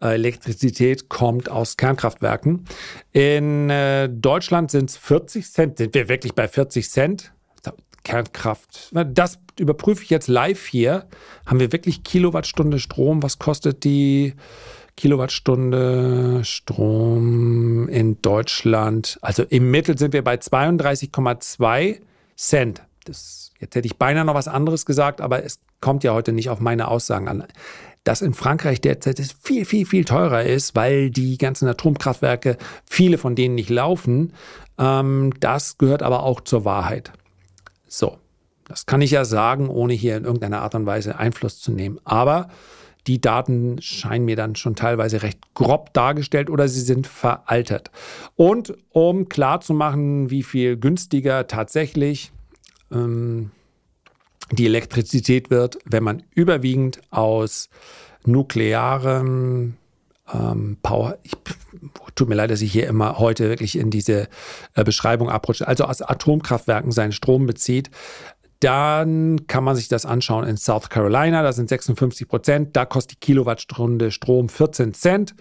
äh, 0.00 0.14
Elektrizität 0.14 1.08
kommt 1.08 1.48
aus 1.48 1.76
Kernkraftwerken. 1.76 2.64
In 3.12 3.70
äh, 3.70 4.08
Deutschland 4.08 4.70
sind 4.70 4.90
es 4.90 4.96
40 4.96 5.50
Cent. 5.50 5.78
Sind 5.78 5.94
wir 5.94 6.08
wirklich 6.08 6.34
bei 6.34 6.48
40 6.48 6.90
Cent? 6.90 7.32
Kernkraft. 8.04 8.90
Das 9.12 9.38
überprüfe 9.58 10.02
ich 10.02 10.08
jetzt 10.08 10.28
live 10.28 10.66
hier. 10.66 11.06
Haben 11.44 11.60
wir 11.60 11.72
wirklich 11.72 12.04
Kilowattstunde 12.04 12.78
Strom? 12.78 13.22
Was 13.22 13.38
kostet 13.38 13.84
die 13.84 14.34
Kilowattstunde 14.98 16.40
Strom 16.42 17.88
in 17.88 18.20
Deutschland. 18.20 19.16
Also 19.22 19.44
im 19.44 19.70
Mittel 19.70 19.96
sind 19.96 20.12
wir 20.12 20.24
bei 20.24 20.34
32,2 20.34 22.00
Cent. 22.36 22.82
Das, 23.04 23.52
jetzt 23.60 23.76
hätte 23.76 23.86
ich 23.86 23.96
beinahe 23.96 24.24
noch 24.24 24.34
was 24.34 24.48
anderes 24.48 24.84
gesagt, 24.86 25.20
aber 25.20 25.44
es 25.44 25.60
kommt 25.80 26.02
ja 26.02 26.14
heute 26.14 26.32
nicht 26.32 26.50
auf 26.50 26.58
meine 26.58 26.88
Aussagen 26.88 27.28
an. 27.28 27.44
Dass 28.02 28.22
in 28.22 28.34
Frankreich 28.34 28.80
derzeit 28.80 29.20
es 29.20 29.30
viel, 29.40 29.64
viel, 29.64 29.86
viel 29.86 30.04
teurer 30.04 30.42
ist, 30.42 30.74
weil 30.74 31.10
die 31.10 31.38
ganzen 31.38 31.68
Atomkraftwerke, 31.68 32.58
viele 32.84 33.18
von 33.18 33.36
denen 33.36 33.54
nicht 33.54 33.70
laufen. 33.70 34.32
Ähm, 34.78 35.32
das 35.38 35.78
gehört 35.78 36.02
aber 36.02 36.24
auch 36.24 36.40
zur 36.40 36.64
Wahrheit. 36.64 37.12
So, 37.86 38.18
das 38.66 38.84
kann 38.84 39.00
ich 39.00 39.12
ja 39.12 39.24
sagen, 39.24 39.68
ohne 39.68 39.92
hier 39.92 40.16
in 40.16 40.24
irgendeiner 40.24 40.62
Art 40.62 40.74
und 40.74 40.86
Weise 40.86 41.20
Einfluss 41.20 41.60
zu 41.60 41.70
nehmen. 41.70 42.00
Aber 42.02 42.48
die 43.06 43.20
Daten 43.20 43.80
scheinen 43.80 44.24
mir 44.24 44.36
dann 44.36 44.56
schon 44.56 44.74
teilweise 44.74 45.22
recht 45.22 45.38
grob 45.54 45.92
dargestellt 45.94 46.50
oder 46.50 46.68
sie 46.68 46.80
sind 46.80 47.06
veraltert. 47.06 47.90
Und 48.36 48.74
um 48.90 49.28
klarzumachen, 49.28 50.30
wie 50.30 50.42
viel 50.42 50.76
günstiger 50.76 51.46
tatsächlich 51.46 52.32
ähm, 52.92 53.50
die 54.52 54.66
Elektrizität 54.66 55.50
wird, 55.50 55.78
wenn 55.84 56.02
man 56.02 56.22
überwiegend 56.34 57.00
aus 57.10 57.68
nuklearem 58.24 59.76
ähm, 60.32 60.76
Power, 60.82 61.18
ich, 61.22 61.32
tut 62.14 62.28
mir 62.28 62.34
leid, 62.34 62.50
dass 62.50 62.60
ich 62.60 62.72
hier 62.72 62.86
immer 62.86 63.18
heute 63.18 63.48
wirklich 63.48 63.78
in 63.78 63.90
diese 63.90 64.28
äh, 64.74 64.84
Beschreibung 64.84 65.30
abrutsche, 65.30 65.66
also 65.66 65.84
aus 65.84 66.02
Atomkraftwerken 66.02 66.92
seinen 66.92 67.12
Strom 67.12 67.46
bezieht, 67.46 67.90
dann 68.60 69.46
kann 69.46 69.64
man 69.64 69.76
sich 69.76 69.88
das 69.88 70.04
anschauen 70.04 70.46
in 70.46 70.56
South 70.56 70.88
Carolina, 70.90 71.42
da 71.42 71.52
sind 71.52 71.68
56 71.68 72.26
Prozent, 72.28 72.76
da 72.76 72.84
kostet 72.84 73.12
die 73.12 73.26
Kilowattstunde 73.26 74.10
Strom 74.10 74.48
14 74.48 74.94
Cent. 74.94 75.34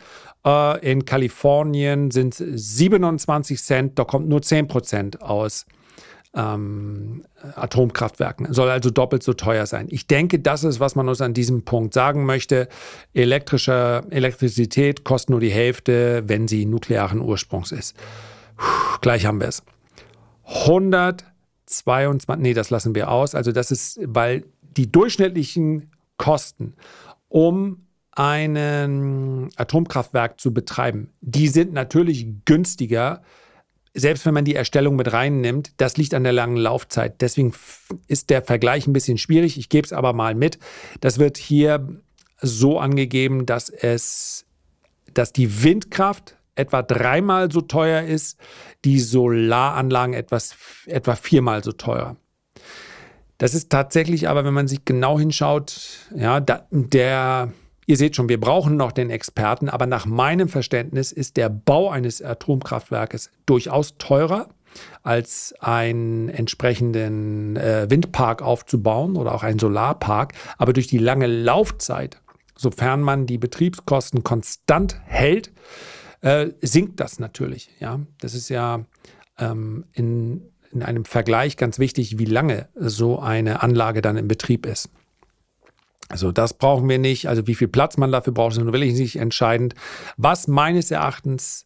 Äh, 0.45 0.91
in 0.91 1.05
Kalifornien 1.05 2.11
sind 2.11 2.39
es 2.39 2.77
27 2.77 3.61
Cent, 3.61 3.99
da 3.99 4.03
kommt 4.03 4.27
nur 4.27 4.41
10 4.41 4.67
Prozent 4.67 5.21
aus 5.21 5.65
ähm, 6.35 7.23
Atomkraftwerken. 7.55 8.53
Soll 8.53 8.69
also 8.69 8.89
doppelt 8.91 9.23
so 9.23 9.33
teuer 9.33 9.65
sein. 9.65 9.87
Ich 9.89 10.07
denke, 10.07 10.39
das 10.39 10.63
ist, 10.63 10.79
was 10.79 10.95
man 10.95 11.09
uns 11.09 11.21
an 11.21 11.33
diesem 11.33 11.63
Punkt 11.63 11.93
sagen 11.93 12.25
möchte. 12.25 12.67
Elektrische 13.13 14.03
Elektrizität 14.11 15.03
kostet 15.03 15.31
nur 15.31 15.39
die 15.39 15.49
Hälfte, 15.49 16.23
wenn 16.27 16.47
sie 16.47 16.65
nuklearen 16.65 17.19
Ursprungs 17.19 17.71
ist. 17.71 17.95
Puh, 18.55 18.97
gleich 19.01 19.25
haben 19.25 19.39
wir 19.39 19.47
es. 19.47 19.63
122, 21.69 22.41
nee, 22.41 22.53
das 22.53 22.69
lassen 22.69 22.95
wir 22.95 23.11
aus. 23.11 23.35
Also 23.35 23.51
das 23.51 23.71
ist, 23.71 23.99
weil 24.03 24.45
die 24.61 24.91
durchschnittlichen 24.91 25.91
Kosten, 26.17 26.73
um 27.29 27.87
ein 28.11 29.49
Atomkraftwerk 29.55 30.39
zu 30.39 30.53
betreiben, 30.53 31.11
die 31.21 31.47
sind 31.47 31.73
natürlich 31.73 32.27
günstiger 32.45 33.21
selbst 33.97 34.27
wenn 34.27 34.33
man 34.35 34.45
die 34.45 34.53
Erstellung 34.53 34.95
mit 34.95 35.11
reinnimmt, 35.11 35.71
das 35.77 35.97
liegt 35.97 36.13
an 36.13 36.23
der 36.23 36.31
langen 36.31 36.55
Laufzeit. 36.55 37.19
Deswegen 37.19 37.53
ist 38.07 38.29
der 38.29 38.43
Vergleich 38.43 38.85
ein 38.85 38.93
bisschen 38.93 39.17
schwierig. 39.17 39.57
Ich 39.57 39.69
gebe 39.69 39.85
es 39.85 39.91
aber 39.91 40.13
mal 40.13 40.35
mit. 40.35 40.59
Das 41.01 41.17
wird 41.17 41.37
hier 41.37 41.99
so 42.39 42.79
angegeben, 42.79 43.47
dass 43.47 43.69
es, 43.69 44.45
dass 45.15 45.33
die 45.33 45.63
Windkraft 45.63 46.36
etwa 46.57 46.81
dreimal 46.81 47.51
so 47.51 47.61
teuer 47.61 48.01
ist, 48.01 48.39
die 48.85 48.99
Solaranlagen 48.99 50.13
etwas, 50.13 50.55
etwa 50.85 51.15
viermal 51.15 51.63
so 51.63 51.71
teuer. 51.71 52.15
Das 53.37 53.53
ist 53.53 53.69
tatsächlich 53.69 54.27
aber, 54.27 54.45
wenn 54.45 54.53
man 54.53 54.67
sich 54.67 54.83
genau 54.85 55.19
hinschaut, 55.19 56.07
ja, 56.15 56.39
da, 56.39 56.65
der, 56.71 57.51
Ihr 57.89 57.95
seht 57.95 58.17
schon, 58.17 58.27
wir 58.27 58.39
brauchen 58.39 58.75
noch 58.75 58.91
den 58.91 59.09
Experten, 59.09 59.69
aber 59.69 59.85
nach 59.85 60.05
meinem 60.05 60.49
Verständnis 60.49 61.13
ist 61.13 61.37
der 61.37 61.49
Bau 61.49 61.89
eines 61.89 62.21
Atomkraftwerkes 62.21 63.31
durchaus 63.45 63.97
teurer 63.97 64.49
als 65.03 65.55
einen 65.61 66.27
entsprechenden 66.27 67.55
äh, 67.55 67.87
Windpark 67.89 68.41
aufzubauen 68.41 69.15
oder 69.15 69.33
auch 69.33 69.43
einen 69.43 69.57
Solarpark. 69.57 70.33
Aber 70.57 70.73
durch 70.73 70.87
die 70.87 70.97
lange 70.97 71.27
Laufzeit, 71.27 72.19
sofern 72.57 73.01
man 73.01 73.25
die 73.25 73.37
Betriebskosten 73.37 74.23
konstant 74.23 74.99
hält, 75.05 75.51
äh, 76.27 76.51
sinkt 76.61 76.99
das 76.99 77.19
natürlich. 77.19 77.69
Ja, 77.79 78.01
das 78.19 78.33
ist 78.33 78.49
ja 78.49 78.83
ähm, 79.39 79.85
in, 79.93 80.41
in 80.73 80.83
einem 80.83 81.05
Vergleich 81.05 81.55
ganz 81.55 81.79
wichtig, 81.79 82.19
wie 82.19 82.25
lange 82.25 82.67
so 82.75 83.19
eine 83.19 83.63
Anlage 83.63 84.01
dann 84.01 84.17
in 84.17 84.27
Betrieb 84.27 84.65
ist. 84.65 84.89
Also 86.09 86.33
das 86.33 86.53
brauchen 86.53 86.89
wir 86.89 86.99
nicht. 86.99 87.29
Also 87.29 87.47
wie 87.47 87.55
viel 87.55 87.69
Platz 87.69 87.95
man 87.95 88.11
dafür 88.11 88.33
braucht, 88.33 88.53
ist 88.53 88.59
nur 88.61 88.73
wirklich 88.73 88.93
nicht 88.95 89.15
entscheidend. 89.15 89.73
Was 90.17 90.49
meines 90.49 90.91
Erachtens 90.91 91.65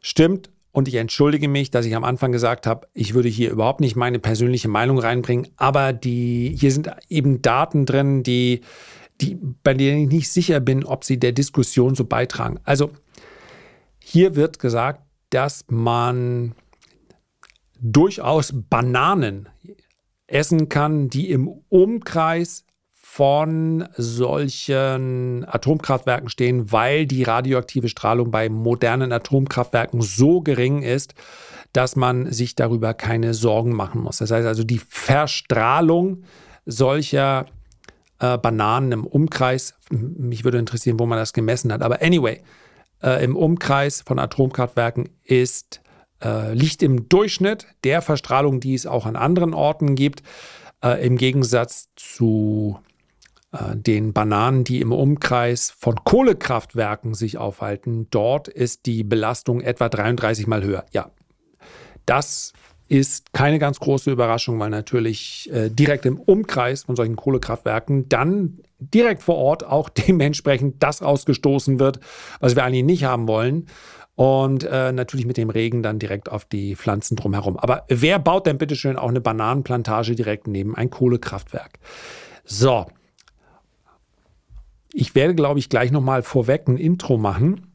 stimmt, 0.00 0.50
und 0.72 0.86
ich 0.86 0.94
entschuldige 0.94 1.48
mich, 1.48 1.72
dass 1.72 1.84
ich 1.84 1.96
am 1.96 2.04
Anfang 2.04 2.30
gesagt 2.30 2.64
habe, 2.64 2.86
ich 2.94 3.14
würde 3.14 3.28
hier 3.28 3.50
überhaupt 3.50 3.80
nicht 3.80 3.96
meine 3.96 4.20
persönliche 4.20 4.68
Meinung 4.68 5.00
reinbringen, 5.00 5.48
aber 5.56 5.92
die, 5.92 6.56
hier 6.56 6.70
sind 6.70 6.88
eben 7.08 7.42
Daten 7.42 7.86
drin, 7.86 8.22
die, 8.22 8.60
die, 9.20 9.36
bei 9.64 9.74
denen 9.74 10.04
ich 10.04 10.08
nicht 10.12 10.32
sicher 10.32 10.60
bin, 10.60 10.84
ob 10.84 11.02
sie 11.02 11.18
der 11.18 11.32
Diskussion 11.32 11.96
so 11.96 12.04
beitragen. 12.04 12.60
Also 12.62 12.92
hier 14.10 14.34
wird 14.34 14.58
gesagt, 14.58 15.02
dass 15.30 15.64
man 15.68 16.54
durchaus 17.80 18.52
Bananen 18.68 19.48
essen 20.26 20.68
kann, 20.68 21.08
die 21.08 21.30
im 21.30 21.48
Umkreis 21.68 22.64
von 22.92 23.88
solchen 23.96 25.44
Atomkraftwerken 25.48 26.28
stehen, 26.28 26.72
weil 26.72 27.06
die 27.06 27.22
radioaktive 27.22 27.88
Strahlung 27.88 28.32
bei 28.32 28.48
modernen 28.48 29.12
Atomkraftwerken 29.12 30.00
so 30.00 30.40
gering 30.40 30.82
ist, 30.82 31.14
dass 31.72 31.94
man 31.94 32.32
sich 32.32 32.56
darüber 32.56 32.94
keine 32.94 33.32
Sorgen 33.32 33.74
machen 33.74 34.00
muss. 34.00 34.18
Das 34.18 34.32
heißt 34.32 34.46
also, 34.46 34.64
die 34.64 34.80
Verstrahlung 34.80 36.24
solcher 36.66 37.46
äh, 38.18 38.38
Bananen 38.38 38.92
im 38.92 39.06
Umkreis, 39.06 39.74
mich 39.90 40.42
würde 40.42 40.58
interessieren, 40.58 40.98
wo 40.98 41.06
man 41.06 41.18
das 41.18 41.32
gemessen 41.32 41.72
hat, 41.72 41.82
aber 41.82 42.02
anyway, 42.02 42.42
äh, 43.02 43.24
im 43.24 43.36
Umkreis 43.36 44.02
von 44.02 44.18
Atomkraftwerken 44.18 45.08
ist, 45.24 45.80
äh, 46.22 46.52
liegt 46.54 46.82
im 46.82 47.08
Durchschnitt 47.08 47.66
der 47.84 48.02
Verstrahlung, 48.02 48.60
die 48.60 48.74
es 48.74 48.86
auch 48.86 49.06
an 49.06 49.16
anderen 49.16 49.54
Orten 49.54 49.94
gibt, 49.94 50.22
äh, 50.82 51.04
im 51.04 51.16
Gegensatz 51.16 51.88
zu 51.96 52.78
äh, 53.52 53.76
den 53.76 54.12
Bananen, 54.12 54.64
die 54.64 54.80
im 54.80 54.92
Umkreis 54.92 55.70
von 55.70 55.96
Kohlekraftwerken 56.04 57.14
sich 57.14 57.38
aufhalten, 57.38 58.06
dort 58.10 58.48
ist 58.48 58.86
die 58.86 59.02
Belastung 59.02 59.60
etwa 59.60 59.88
33 59.88 60.46
mal 60.46 60.62
höher. 60.62 60.84
Ja, 60.92 61.10
das 62.06 62.52
ist 62.88 63.32
keine 63.32 63.58
ganz 63.58 63.78
große 63.78 64.10
Überraschung, 64.10 64.58
weil 64.58 64.70
natürlich 64.70 65.48
äh, 65.52 65.70
direkt 65.70 66.06
im 66.06 66.18
Umkreis 66.18 66.84
von 66.84 66.96
solchen 66.96 67.16
Kohlekraftwerken 67.16 68.08
dann 68.08 68.58
direkt 68.80 69.22
vor 69.22 69.36
Ort 69.36 69.64
auch 69.64 69.88
dementsprechend 70.08 70.82
das 70.82 71.02
ausgestoßen 71.02 71.78
wird, 71.78 72.00
was 72.40 72.56
wir 72.56 72.64
eigentlich 72.64 72.84
nicht 72.84 73.04
haben 73.04 73.28
wollen. 73.28 73.66
Und 74.16 74.64
äh, 74.64 74.92
natürlich 74.92 75.24
mit 75.24 75.38
dem 75.38 75.48
Regen 75.48 75.82
dann 75.82 75.98
direkt 75.98 76.30
auf 76.30 76.44
die 76.44 76.76
Pflanzen 76.76 77.16
drumherum. 77.16 77.56
Aber 77.56 77.84
wer 77.88 78.18
baut 78.18 78.46
denn 78.46 78.58
bitte 78.58 78.76
schön 78.76 78.96
auch 78.96 79.08
eine 79.08 79.20
Bananenplantage 79.20 80.14
direkt 80.14 80.46
neben 80.46 80.76
ein 80.76 80.90
Kohlekraftwerk? 80.90 81.78
So, 82.44 82.86
ich 84.92 85.14
werde, 85.14 85.34
glaube 85.34 85.58
ich, 85.58 85.68
gleich 85.68 85.90
nochmal 85.90 86.22
vorweg 86.22 86.68
ein 86.68 86.76
Intro 86.76 87.16
machen, 87.16 87.72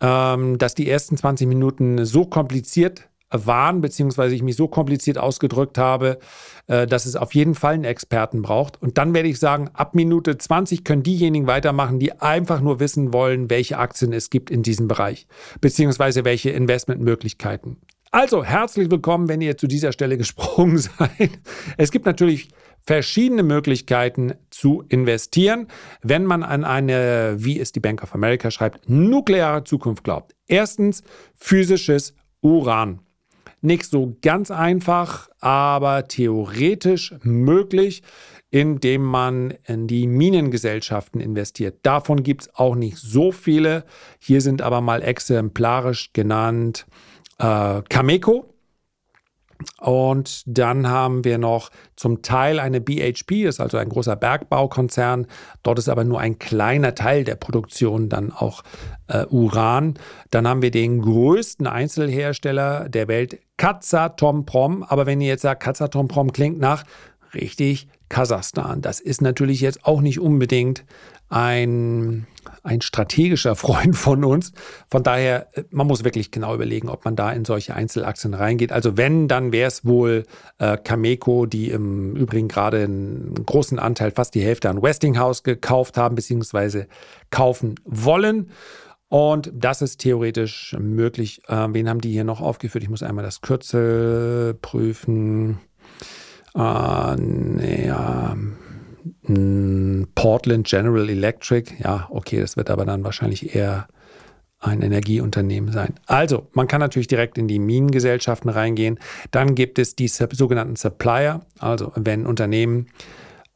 ähm, 0.00 0.58
dass 0.58 0.74
die 0.74 0.88
ersten 0.90 1.16
20 1.16 1.46
Minuten 1.46 2.04
so 2.04 2.24
kompliziert 2.24 3.08
waren, 3.30 3.80
beziehungsweise 3.80 4.34
ich 4.34 4.42
mich 4.42 4.56
so 4.56 4.68
kompliziert 4.68 5.18
ausgedrückt 5.18 5.78
habe, 5.78 6.18
äh, 6.66 6.86
dass 6.86 7.06
es 7.06 7.16
auf 7.16 7.34
jeden 7.34 7.54
Fall 7.54 7.74
einen 7.74 7.84
Experten 7.84 8.42
braucht. 8.42 8.80
Und 8.80 8.98
dann 8.98 9.14
werde 9.14 9.28
ich 9.28 9.38
sagen, 9.38 9.70
ab 9.74 9.94
Minute 9.94 10.38
20 10.38 10.84
können 10.84 11.02
diejenigen 11.02 11.46
weitermachen, 11.46 11.98
die 11.98 12.12
einfach 12.20 12.60
nur 12.60 12.80
wissen 12.80 13.12
wollen, 13.12 13.50
welche 13.50 13.78
Aktien 13.78 14.12
es 14.12 14.30
gibt 14.30 14.50
in 14.50 14.62
diesem 14.62 14.88
Bereich, 14.88 15.26
beziehungsweise 15.60 16.24
welche 16.24 16.50
Investmentmöglichkeiten. 16.50 17.78
Also 18.10 18.42
herzlich 18.42 18.90
willkommen, 18.90 19.28
wenn 19.28 19.42
ihr 19.42 19.58
zu 19.58 19.66
dieser 19.66 19.92
Stelle 19.92 20.16
gesprungen 20.18 20.78
seid. 20.78 21.38
Es 21.76 21.90
gibt 21.90 22.06
natürlich 22.06 22.48
verschiedene 22.86 23.42
Möglichkeiten 23.42 24.32
zu 24.48 24.82
investieren, 24.88 25.66
wenn 26.02 26.24
man 26.24 26.42
an 26.42 26.64
eine, 26.64 27.36
wie 27.38 27.60
es 27.60 27.72
die 27.72 27.80
Bank 27.80 28.02
of 28.02 28.14
America 28.14 28.50
schreibt, 28.50 28.88
nukleare 28.88 29.64
Zukunft 29.64 30.04
glaubt. 30.04 30.34
Erstens 30.46 31.02
physisches 31.34 32.14
Uran. 32.40 33.00
Nicht 33.60 33.84
so 33.86 34.16
ganz 34.22 34.50
einfach, 34.50 35.28
aber 35.40 36.06
theoretisch 36.06 37.14
möglich, 37.22 38.02
indem 38.50 39.02
man 39.02 39.54
in 39.66 39.86
die 39.86 40.06
Minengesellschaften 40.06 41.20
investiert. 41.20 41.80
Davon 41.82 42.22
gibt 42.22 42.42
es 42.42 42.54
auch 42.54 42.74
nicht 42.74 42.96
so 42.96 43.32
viele. 43.32 43.84
Hier 44.18 44.40
sind 44.40 44.62
aber 44.62 44.80
mal 44.80 45.02
exemplarisch 45.02 46.12
genannt 46.12 46.86
äh, 47.38 47.82
Cameco, 47.88 48.54
und 49.80 50.42
dann 50.46 50.88
haben 50.88 51.24
wir 51.24 51.38
noch 51.38 51.70
zum 51.96 52.22
Teil 52.22 52.60
eine 52.60 52.80
BHP, 52.80 53.44
ist 53.44 53.60
also 53.60 53.76
ein 53.76 53.88
großer 53.88 54.14
Bergbaukonzern. 54.14 55.26
Dort 55.62 55.78
ist 55.78 55.88
aber 55.88 56.04
nur 56.04 56.20
ein 56.20 56.38
kleiner 56.38 56.94
Teil 56.94 57.24
der 57.24 57.34
Produktion 57.34 58.08
dann 58.08 58.32
auch 58.32 58.62
äh, 59.08 59.24
Uran. 59.26 59.94
Dann 60.30 60.46
haben 60.46 60.62
wir 60.62 60.70
den 60.70 61.02
größten 61.02 61.66
Einzelhersteller 61.66 62.88
der 62.88 63.08
Welt, 63.08 63.40
Kazatomprom. 63.56 64.84
Aber 64.84 65.06
wenn 65.06 65.20
ihr 65.20 65.28
jetzt 65.28 65.42
sagt, 65.42 65.62
Kazatomprom 65.62 66.32
klingt 66.32 66.60
nach 66.60 66.84
richtig 67.34 67.88
Kasachstan. 68.08 68.80
Das 68.80 69.00
ist 69.00 69.20
natürlich 69.20 69.60
jetzt 69.60 69.84
auch 69.84 70.00
nicht 70.00 70.20
unbedingt 70.20 70.84
ein, 71.28 72.26
ein 72.68 72.80
strategischer 72.82 73.56
Freund 73.56 73.96
von 73.96 74.24
uns. 74.24 74.52
Von 74.90 75.02
daher, 75.02 75.48
äh, 75.56 75.64
man 75.70 75.86
muss 75.86 76.04
wirklich 76.04 76.30
genau 76.30 76.54
überlegen, 76.54 76.88
ob 76.88 77.04
man 77.04 77.16
da 77.16 77.32
in 77.32 77.44
solche 77.44 77.74
Einzelaktien 77.74 78.34
reingeht. 78.34 78.72
Also 78.72 78.96
wenn, 78.96 79.26
dann 79.26 79.52
wäre 79.52 79.68
es 79.68 79.84
wohl 79.84 80.24
äh, 80.58 80.76
Cameco, 80.76 81.46
die 81.46 81.70
im 81.70 82.14
Übrigen 82.14 82.48
gerade 82.48 82.84
einen 82.84 83.34
großen 83.46 83.78
Anteil, 83.78 84.10
fast 84.10 84.34
die 84.34 84.42
Hälfte 84.42 84.68
an 84.70 84.82
Westinghouse 84.82 85.42
gekauft 85.42 85.96
haben, 85.96 86.14
beziehungsweise 86.14 86.86
kaufen 87.30 87.76
wollen. 87.84 88.50
Und 89.08 89.50
das 89.54 89.80
ist 89.80 89.98
theoretisch 89.98 90.76
möglich. 90.78 91.40
Äh, 91.48 91.68
wen 91.70 91.88
haben 91.88 92.02
die 92.02 92.12
hier 92.12 92.24
noch 92.24 92.42
aufgeführt? 92.42 92.84
Ich 92.84 92.90
muss 92.90 93.02
einmal 93.02 93.24
das 93.24 93.40
Kürzel 93.40 94.54
prüfen. 94.60 95.58
äh, 96.54 97.86
ja, 97.86 98.36
Portland 100.14 100.66
General 100.66 101.08
Electric. 101.08 101.74
Ja, 101.82 102.06
okay, 102.10 102.40
das 102.40 102.56
wird 102.56 102.70
aber 102.70 102.84
dann 102.84 103.04
wahrscheinlich 103.04 103.54
eher 103.54 103.86
ein 104.60 104.82
Energieunternehmen 104.82 105.72
sein. 105.72 105.94
Also, 106.06 106.48
man 106.52 106.66
kann 106.66 106.80
natürlich 106.80 107.06
direkt 107.06 107.38
in 107.38 107.46
die 107.46 107.58
Minengesellschaften 107.58 108.50
reingehen. 108.50 108.98
Dann 109.30 109.54
gibt 109.54 109.78
es 109.78 109.94
die 109.94 110.08
sogenannten 110.08 110.76
Supplier, 110.76 111.42
also 111.58 111.92
wenn 111.94 112.26
Unternehmen 112.26 112.88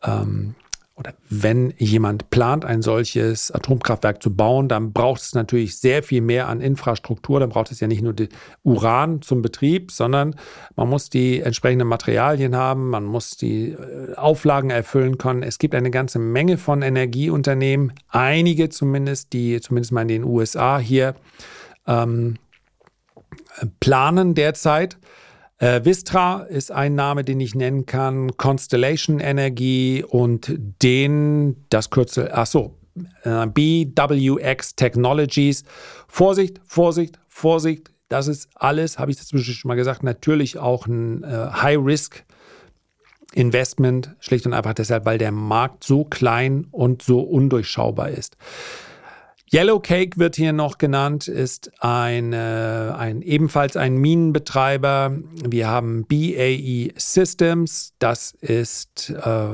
ähm, 0.05 0.55
oder 1.03 1.15
wenn 1.29 1.75
jemand 1.79 2.31
plant, 2.31 2.65
ein 2.65 2.81
solches 2.81 3.51
Atomkraftwerk 3.51 4.23
zu 4.23 4.35
bauen, 4.35 4.69
dann 4.69 4.93
braucht 4.93 5.21
es 5.21 5.35
natürlich 5.35 5.79
sehr 5.79 6.03
viel 6.03 6.21
mehr 6.21 6.49
an 6.49 6.61
Infrastruktur. 6.61 7.41
Dann 7.41 7.49
braucht 7.49 7.73
es 7.73 7.81
ja 7.81 7.89
nicht 7.89 8.03
nur 8.03 8.15
Uran 8.63 9.21
zum 9.21 9.43
Betrieb, 9.43 9.91
sondern 9.91 10.37
man 10.77 10.89
muss 10.89 11.11
die 11.11 11.41
entsprechenden 11.41 11.89
Materialien 11.89 12.55
haben, 12.55 12.91
man 12.91 13.05
muss 13.05 13.31
die 13.31 13.71
äh, 13.71 14.15
Auflagen 14.15 14.71
erfüllen 14.71 15.19
können. 15.19 15.43
Es 15.43 15.59
gibt 15.59 15.75
eine 15.75 15.91
ganze 15.91 16.21
Menge 16.21 16.57
von 16.57 16.83
Energieunternehmen, 16.83 17.93
einige 18.09 18.69
zumindest, 18.69 19.33
die 19.33 19.61
zumindest 19.61 19.93
mal 19.93 20.03
in 20.03 20.09
den 20.09 20.25
USA 20.25 20.79
hier 20.79 21.17
ähm, 21.89 22.37
planen 23.81 24.35
derzeit. 24.35 24.99
Äh, 25.63 25.85
Vistra 25.85 26.41
ist 26.43 26.73
ein 26.73 26.97
Name, 26.97 27.23
den 27.23 27.39
ich 27.39 27.55
nennen 27.55 27.87
kann. 27.87 28.37
Constellation 28.37 29.21
Energy 29.21 30.05
und 30.05 30.53
den, 30.83 31.65
das 31.69 31.91
Kürzel, 31.91 32.31
ach 32.33 32.47
so, 32.47 32.75
äh, 33.23 33.47
BWX 33.47 34.75
Technologies. 34.75 35.63
Vorsicht, 36.09 36.61
Vorsicht, 36.65 37.21
Vorsicht. 37.29 37.93
Das 38.09 38.27
ist 38.27 38.49
alles, 38.57 38.99
habe 38.99 39.13
ich 39.13 39.19
dazwischen 39.19 39.55
schon 39.55 39.69
mal 39.69 39.77
gesagt, 39.77 40.03
natürlich 40.03 40.59
auch 40.59 40.89
ein 40.89 41.23
äh, 41.23 41.29
High-Risk. 41.53 42.25
Investment, 43.35 44.15
schlicht 44.21 44.45
und 44.45 44.53
einfach 44.53 44.75
deshalb, 44.75 45.07
weil 45.07 45.17
der 45.17 45.33
Markt 45.33 45.85
so 45.85 46.05
klein 46.05 46.67
und 46.71 47.01
so 47.01 47.21
undurchschaubar 47.21 48.11
ist. 48.11 48.37
Yellow 49.55 49.81
Cake 49.81 50.19
wird 50.19 50.37
hier 50.37 50.55
noch 50.55 50.79
genannt, 50.79 51.29
ist 51.29 51.71
ein, 51.81 52.33
äh, 52.33 52.37
ein, 52.97 53.21
ebenfalls 53.21 53.77
ein 53.77 53.97
Minenbetreiber. 53.97 55.19
Wir 55.47 55.69
haben 55.69 56.07
BAE 56.07 56.93
Systems, 56.97 57.93
das 57.99 58.33
ist 58.41 59.11
äh, 59.11 59.49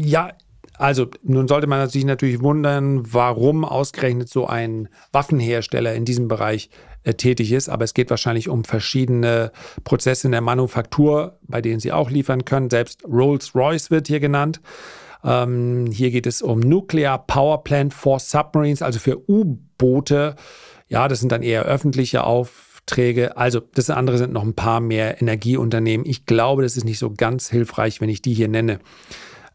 ja, 0.00 0.30
also 0.74 1.08
nun 1.24 1.48
sollte 1.48 1.66
man 1.66 1.88
sich 1.88 2.04
natürlich 2.04 2.40
wundern, 2.40 3.02
warum 3.12 3.64
ausgerechnet 3.64 4.28
so 4.28 4.46
ein 4.46 4.88
Waffenhersteller 5.10 5.94
in 5.94 6.04
diesem 6.04 6.28
Bereich 6.28 6.70
äh, 7.02 7.14
tätig 7.14 7.50
ist, 7.50 7.68
aber 7.68 7.84
es 7.84 7.94
geht 7.94 8.10
wahrscheinlich 8.10 8.48
um 8.48 8.62
verschiedene 8.62 9.50
Prozesse 9.82 10.28
in 10.28 10.32
der 10.32 10.40
Manufaktur, 10.40 11.38
bei 11.42 11.60
denen 11.60 11.80
sie 11.80 11.90
auch 11.90 12.10
liefern 12.10 12.44
können. 12.44 12.70
Selbst 12.70 13.04
Rolls-Royce 13.04 13.90
wird 13.90 14.06
hier 14.06 14.20
genannt. 14.20 14.60
Ähm, 15.24 15.90
hier 15.90 16.10
geht 16.10 16.26
es 16.26 16.42
um 16.42 16.60
Nuclear 16.60 17.18
Power 17.26 17.64
Plant 17.64 17.94
for 17.94 18.18
Submarines, 18.18 18.82
also 18.82 18.98
für 18.98 19.28
U-Boote. 19.28 20.36
Ja, 20.88 21.08
das 21.08 21.20
sind 21.20 21.32
dann 21.32 21.42
eher 21.42 21.64
öffentliche 21.64 22.24
Aufträge. 22.24 23.36
Also 23.36 23.60
das 23.74 23.90
andere 23.90 24.18
sind 24.18 24.32
noch 24.32 24.44
ein 24.44 24.54
paar 24.54 24.80
mehr 24.80 25.20
Energieunternehmen. 25.20 26.06
Ich 26.06 26.26
glaube, 26.26 26.62
das 26.62 26.76
ist 26.76 26.84
nicht 26.84 26.98
so 26.98 27.12
ganz 27.12 27.50
hilfreich, 27.50 28.00
wenn 28.00 28.08
ich 28.08 28.22
die 28.22 28.34
hier 28.34 28.48
nenne. 28.48 28.78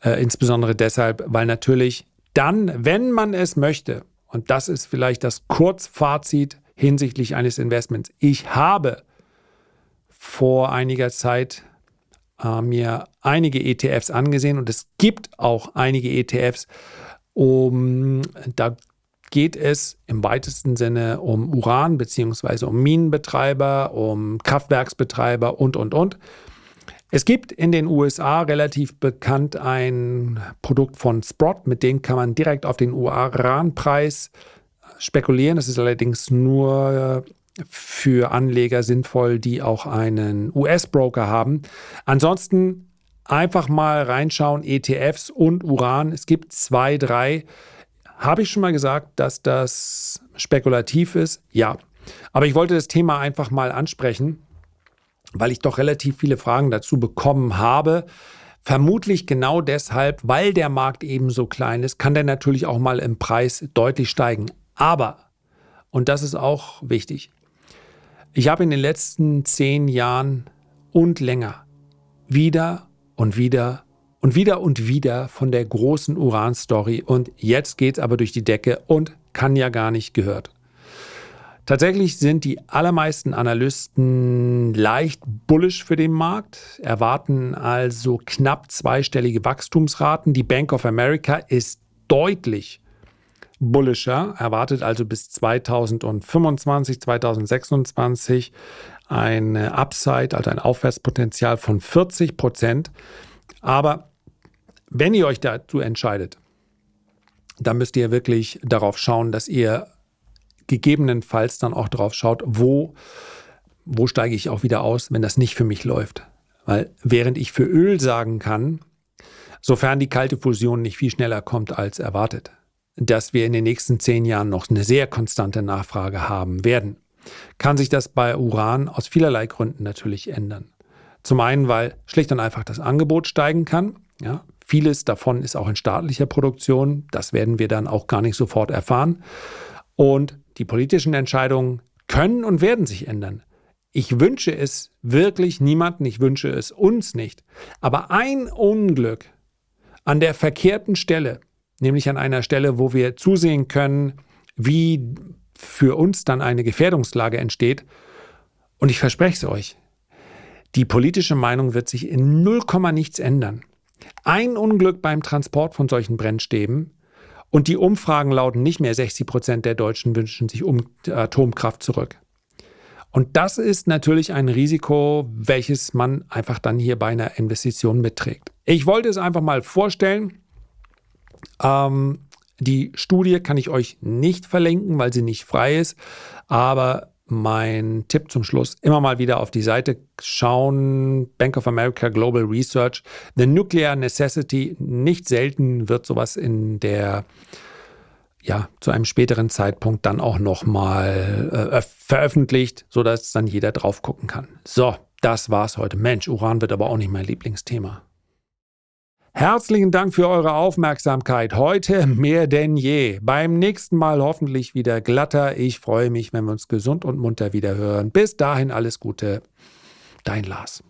Äh, 0.03 0.21
insbesondere 0.21 0.75
deshalb, 0.75 1.23
weil 1.27 1.45
natürlich 1.45 2.05
dann, 2.33 2.71
wenn 2.83 3.11
man 3.11 3.33
es 3.33 3.55
möchte, 3.55 4.03
und 4.27 4.49
das 4.49 4.67
ist 4.67 4.85
vielleicht 4.85 5.23
das 5.23 5.47
Kurzfazit 5.47 6.57
hinsichtlich 6.75 7.35
eines 7.35 7.57
Investments, 7.59 8.11
ich 8.19 8.55
habe 8.55 9.03
vor 10.09 10.71
einiger 10.71 11.09
Zeit 11.09 11.63
äh, 12.41 12.61
mir 12.61 13.05
einige 13.21 13.63
ETFs 13.63 14.09
angesehen 14.09 14.57
und 14.57 14.69
es 14.69 14.87
gibt 14.97 15.37
auch 15.37 15.75
einige 15.75 16.09
ETFs, 16.09 16.67
um 17.33 18.21
da 18.55 18.77
geht 19.31 19.55
es 19.55 19.97
im 20.05 20.23
weitesten 20.23 20.75
Sinne 20.75 21.19
um 21.19 21.51
Uran 21.55 21.97
bzw. 21.97 22.65
um 22.65 22.83
Minenbetreiber, 22.83 23.91
um 23.93 24.37
Kraftwerksbetreiber 24.37 25.59
und, 25.59 25.75
und, 25.75 25.95
und. 25.95 26.19
Es 27.09 27.25
gibt 27.25 27.51
in 27.51 27.71
den 27.71 27.87
USA 27.87 28.41
relativ 28.41 28.99
bekannt 28.99 29.55
ein 29.55 30.39
Produkt 30.61 30.97
von 30.97 31.23
Sprott, 31.23 31.65
mit 31.65 31.81
dem 31.81 32.03
kann 32.03 32.15
man 32.15 32.35
direkt 32.35 32.65
auf 32.65 32.77
den 32.77 32.91
Uranpreis 32.91 34.29
spekulieren. 34.99 35.55
Das 35.55 35.67
ist 35.67 35.79
allerdings 35.79 36.29
nur 36.29 37.23
für 37.69 38.31
Anleger 38.31 38.83
sinnvoll, 38.83 39.39
die 39.39 39.61
auch 39.61 39.85
einen 39.85 40.51
US-Broker 40.55 41.27
haben. 41.27 41.61
Ansonsten 42.05 42.89
einfach 43.25 43.69
mal 43.69 44.03
reinschauen, 44.03 44.63
ETFs 44.63 45.29
und 45.29 45.63
Uran. 45.63 46.11
Es 46.11 46.25
gibt 46.25 46.51
zwei, 46.51 46.97
drei. 46.97 47.45
Habe 48.17 48.41
ich 48.41 48.49
schon 48.49 48.61
mal 48.61 48.73
gesagt, 48.73 49.19
dass 49.19 49.41
das 49.41 50.21
spekulativ 50.35 51.15
ist? 51.15 51.41
Ja. 51.51 51.77
Aber 52.31 52.45
ich 52.45 52.55
wollte 52.55 52.73
das 52.73 52.87
Thema 52.87 53.19
einfach 53.19 53.49
mal 53.49 53.71
ansprechen, 53.71 54.43
weil 55.33 55.51
ich 55.51 55.59
doch 55.59 55.77
relativ 55.77 56.17
viele 56.17 56.37
Fragen 56.37 56.69
dazu 56.69 56.99
bekommen 56.99 57.57
habe. 57.57 58.05
Vermutlich 58.61 59.27
genau 59.27 59.61
deshalb, 59.61 60.21
weil 60.23 60.53
der 60.53 60.69
Markt 60.69 61.03
eben 61.03 61.29
so 61.29 61.45
klein 61.45 61.83
ist, 61.83 61.99
kann 61.99 62.13
der 62.13 62.23
natürlich 62.23 62.65
auch 62.65 62.79
mal 62.79 62.99
im 62.99 63.19
Preis 63.19 63.65
deutlich 63.73 64.09
steigen. 64.09 64.47
Aber, 64.75 65.17
und 65.91 66.09
das 66.09 66.23
ist 66.23 66.35
auch 66.35 66.81
wichtig, 66.81 67.31
ich 68.33 68.47
habe 68.47 68.63
in 68.63 68.71
den 68.71 68.79
letzten 68.79 69.45
zehn 69.45 69.87
Jahren 69.87 70.45
und 70.91 71.19
länger 71.19 71.65
wieder 72.27 72.87
und 73.15 73.37
wieder 73.37 73.83
und 74.21 74.35
wieder 74.35 74.61
und 74.61 74.87
wieder 74.87 75.27
von 75.27 75.51
der 75.51 75.65
großen 75.65 76.17
Uran-Story 76.17 77.03
und 77.05 77.31
jetzt 77.37 77.77
geht 77.77 77.97
es 77.97 78.03
aber 78.03 78.17
durch 78.17 78.31
die 78.31 78.43
Decke 78.43 78.81
und 78.87 79.15
kann 79.33 79.55
ja 79.55 79.69
gar 79.69 79.91
nicht 79.91 80.13
gehört. 80.13 80.49
Tatsächlich 81.65 82.17
sind 82.17 82.43
die 82.43 82.59
allermeisten 82.67 83.33
Analysten 83.33 84.73
leicht 84.73 85.21
bullisch 85.47 85.83
für 85.83 85.95
den 85.95 86.11
Markt, 86.11 86.81
erwarten 86.83 87.55
also 87.55 88.19
knapp 88.25 88.69
zweistellige 88.69 89.45
Wachstumsraten. 89.45 90.33
Die 90.33 90.43
Bank 90.43 90.73
of 90.73 90.85
America 90.85 91.35
ist 91.35 91.79
deutlich 92.09 92.81
bullischer, 93.71 94.35
erwartet 94.37 94.83
also 94.83 95.05
bis 95.05 95.29
2025, 95.29 97.01
2026 97.01 98.51
eine 99.07 99.73
Upside, 99.73 100.35
also 100.35 100.49
ein 100.49 100.59
Aufwärtspotenzial 100.59 101.57
von 101.57 101.79
40 101.79 102.37
Prozent. 102.37 102.91
Aber 103.61 104.09
wenn 104.89 105.13
ihr 105.13 105.27
euch 105.27 105.39
dazu 105.39 105.79
entscheidet, 105.79 106.37
dann 107.59 107.77
müsst 107.77 107.95
ihr 107.95 108.11
wirklich 108.11 108.59
darauf 108.63 108.97
schauen, 108.97 109.31
dass 109.31 109.47
ihr 109.47 109.87
gegebenenfalls 110.67 111.59
dann 111.59 111.73
auch 111.73 111.87
darauf 111.87 112.13
schaut, 112.13 112.43
wo, 112.45 112.93
wo 113.85 114.07
steige 114.07 114.35
ich 114.35 114.49
auch 114.49 114.63
wieder 114.63 114.81
aus, 114.81 115.11
wenn 115.11 115.21
das 115.21 115.37
nicht 115.37 115.55
für 115.55 115.63
mich 115.63 115.83
läuft. 115.83 116.25
Weil 116.65 116.91
während 117.03 117.37
ich 117.37 117.51
für 117.51 117.65
Öl 117.65 117.99
sagen 117.99 118.39
kann, 118.39 118.79
sofern 119.61 119.99
die 119.99 120.09
kalte 120.09 120.37
Fusion 120.37 120.81
nicht 120.81 120.97
viel 120.97 121.11
schneller 121.11 121.41
kommt 121.41 121.77
als 121.77 121.99
erwartet, 121.99 122.51
dass 122.95 123.33
wir 123.33 123.45
in 123.45 123.53
den 123.53 123.63
nächsten 123.63 123.99
zehn 123.99 124.25
Jahren 124.25 124.49
noch 124.49 124.69
eine 124.69 124.83
sehr 124.83 125.07
konstante 125.07 125.61
Nachfrage 125.61 126.29
haben 126.29 126.63
werden. 126.63 126.97
Kann 127.57 127.77
sich 127.77 127.89
das 127.89 128.09
bei 128.09 128.37
Uran 128.37 128.89
aus 128.89 129.07
vielerlei 129.07 129.47
Gründen 129.47 129.83
natürlich 129.83 130.29
ändern. 130.29 130.69
Zum 131.23 131.39
einen, 131.39 131.67
weil 131.67 131.95
schlicht 132.05 132.31
und 132.31 132.39
einfach 132.39 132.63
das 132.63 132.79
Angebot 132.79 133.27
steigen 133.27 133.65
kann. 133.65 133.95
Ja, 134.21 134.43
vieles 134.65 135.05
davon 135.05 135.41
ist 135.41 135.55
auch 135.55 135.69
in 135.69 135.75
staatlicher 135.75 136.25
Produktion. 136.25 137.07
Das 137.11 137.31
werden 137.33 137.59
wir 137.59 137.67
dann 137.67 137.87
auch 137.87 138.07
gar 138.07 138.21
nicht 138.21 138.35
sofort 138.35 138.71
erfahren. 138.71 139.23
Und 139.95 140.37
die 140.57 140.65
politischen 140.65 141.13
Entscheidungen 141.13 141.81
können 142.07 142.43
und 142.43 142.61
werden 142.61 142.85
sich 142.85 143.07
ändern. 143.07 143.43
Ich 143.91 144.19
wünsche 144.19 144.55
es 144.55 144.91
wirklich 145.01 145.61
niemanden, 145.61 146.05
ich 146.05 146.19
wünsche 146.19 146.49
es 146.49 146.71
uns 146.71 147.13
nicht. 147.13 147.43
Aber 147.79 148.11
ein 148.11 148.47
Unglück 148.47 149.25
an 150.03 150.19
der 150.19 150.33
verkehrten 150.33 150.95
Stelle 150.95 151.39
nämlich 151.79 152.09
an 152.09 152.17
einer 152.17 152.43
Stelle, 152.43 152.77
wo 152.77 152.93
wir 152.93 153.15
zusehen 153.15 153.67
können, 153.67 154.13
wie 154.55 155.15
für 155.57 155.95
uns 155.95 156.23
dann 156.25 156.41
eine 156.41 156.63
Gefährdungslage 156.63 157.37
entsteht. 157.37 157.85
Und 158.77 158.89
ich 158.89 158.99
verspreche 158.99 159.35
es 159.35 159.45
euch, 159.45 159.77
die 160.75 160.85
politische 160.85 161.35
Meinung 161.35 161.73
wird 161.73 161.87
sich 161.87 162.09
in 162.09 162.43
0, 162.43 162.61
nichts 162.91 163.19
ändern. 163.19 163.61
Ein 164.23 164.57
Unglück 164.57 165.01
beim 165.01 165.21
Transport 165.21 165.75
von 165.75 165.87
solchen 165.87 166.17
Brennstäben 166.17 166.91
und 167.49 167.67
die 167.67 167.77
Umfragen 167.77 168.31
lauten 168.31 168.63
nicht 168.63 168.79
mehr 168.79 168.95
60 168.95 169.27
Prozent 169.27 169.65
der 169.65 169.75
Deutschen 169.75 170.15
wünschen 170.15 170.49
sich 170.49 170.63
um 170.63 170.87
Atomkraft 171.07 171.83
zurück. 171.83 172.17
Und 173.11 173.37
das 173.37 173.59
ist 173.59 173.87
natürlich 173.87 174.33
ein 174.33 174.49
Risiko, 174.49 175.29
welches 175.35 175.93
man 175.93 176.25
einfach 176.29 176.57
dann 176.57 176.79
hier 176.79 176.97
bei 176.97 177.09
einer 177.09 177.37
Investition 177.37 178.01
mitträgt. 178.01 178.51
Ich 178.65 178.87
wollte 178.87 179.07
es 179.07 179.17
einfach 179.17 179.41
mal 179.41 179.61
vorstellen. 179.61 180.39
Ähm, 181.61 182.19
die 182.59 182.91
Studie 182.95 183.39
kann 183.39 183.57
ich 183.57 183.69
euch 183.69 183.97
nicht 184.01 184.45
verlinken, 184.45 184.97
weil 184.97 185.11
sie 185.11 185.21
nicht 185.21 185.43
frei 185.45 185.77
ist, 185.77 185.97
aber 186.47 187.09
mein 187.25 188.05
Tipp 188.07 188.31
zum 188.31 188.43
Schluss. 188.43 188.75
Immer 188.81 189.01
mal 189.01 189.17
wieder 189.17 189.39
auf 189.39 189.51
die 189.51 189.61
Seite 189.61 189.97
schauen. 190.21 191.29
Bank 191.37 191.57
of 191.57 191.67
America 191.67 192.09
Global 192.09 192.43
Research. 192.43 193.03
The 193.35 193.47
Nuclear 193.47 193.95
Necessity. 193.95 194.75
Nicht 194.79 195.27
selten 195.27 195.89
wird 195.89 196.05
sowas 196.05 196.35
in 196.35 196.79
der 196.79 197.25
ja, 198.41 198.67
zu 198.81 198.91
einem 198.91 199.05
späteren 199.05 199.49
Zeitpunkt 199.49 200.05
dann 200.05 200.19
auch 200.19 200.37
nochmal 200.37 201.69
äh, 201.71 201.81
veröffentlicht, 201.81 202.85
sodass 202.89 203.31
dann 203.31 203.47
jeder 203.47 203.71
drauf 203.71 204.01
gucken 204.01 204.27
kann. 204.27 204.49
So, 204.65 204.97
das 205.21 205.49
war's 205.49 205.77
heute. 205.77 205.95
Mensch, 205.95 206.27
Uran 206.27 206.61
wird 206.61 206.73
aber 206.73 206.89
auch 206.89 206.97
nicht 206.97 207.09
mein 207.09 207.23
Lieblingsthema. 207.23 208.01
Herzlichen 209.35 209.89
Dank 209.89 210.13
für 210.13 210.29
eure 210.29 210.53
Aufmerksamkeit. 210.53 211.55
Heute 211.55 212.05
mehr 212.05 212.45
denn 212.45 212.77
je. 212.77 213.19
Beim 213.21 213.57
nächsten 213.57 213.97
Mal 213.97 214.21
hoffentlich 214.21 214.75
wieder 214.75 215.01
glatter. 215.01 215.57
Ich 215.57 215.79
freue 215.79 216.11
mich, 216.11 216.33
wenn 216.33 216.45
wir 216.45 216.51
uns 216.51 216.67
gesund 216.67 217.03
und 217.03 217.17
munter 217.17 217.51
wieder 217.51 217.75
hören. 217.75 218.11
Bis 218.11 218.37
dahin 218.37 218.69
alles 218.69 218.99
Gute. 218.99 219.41
Dein 220.23 220.43
Lars. 220.43 220.83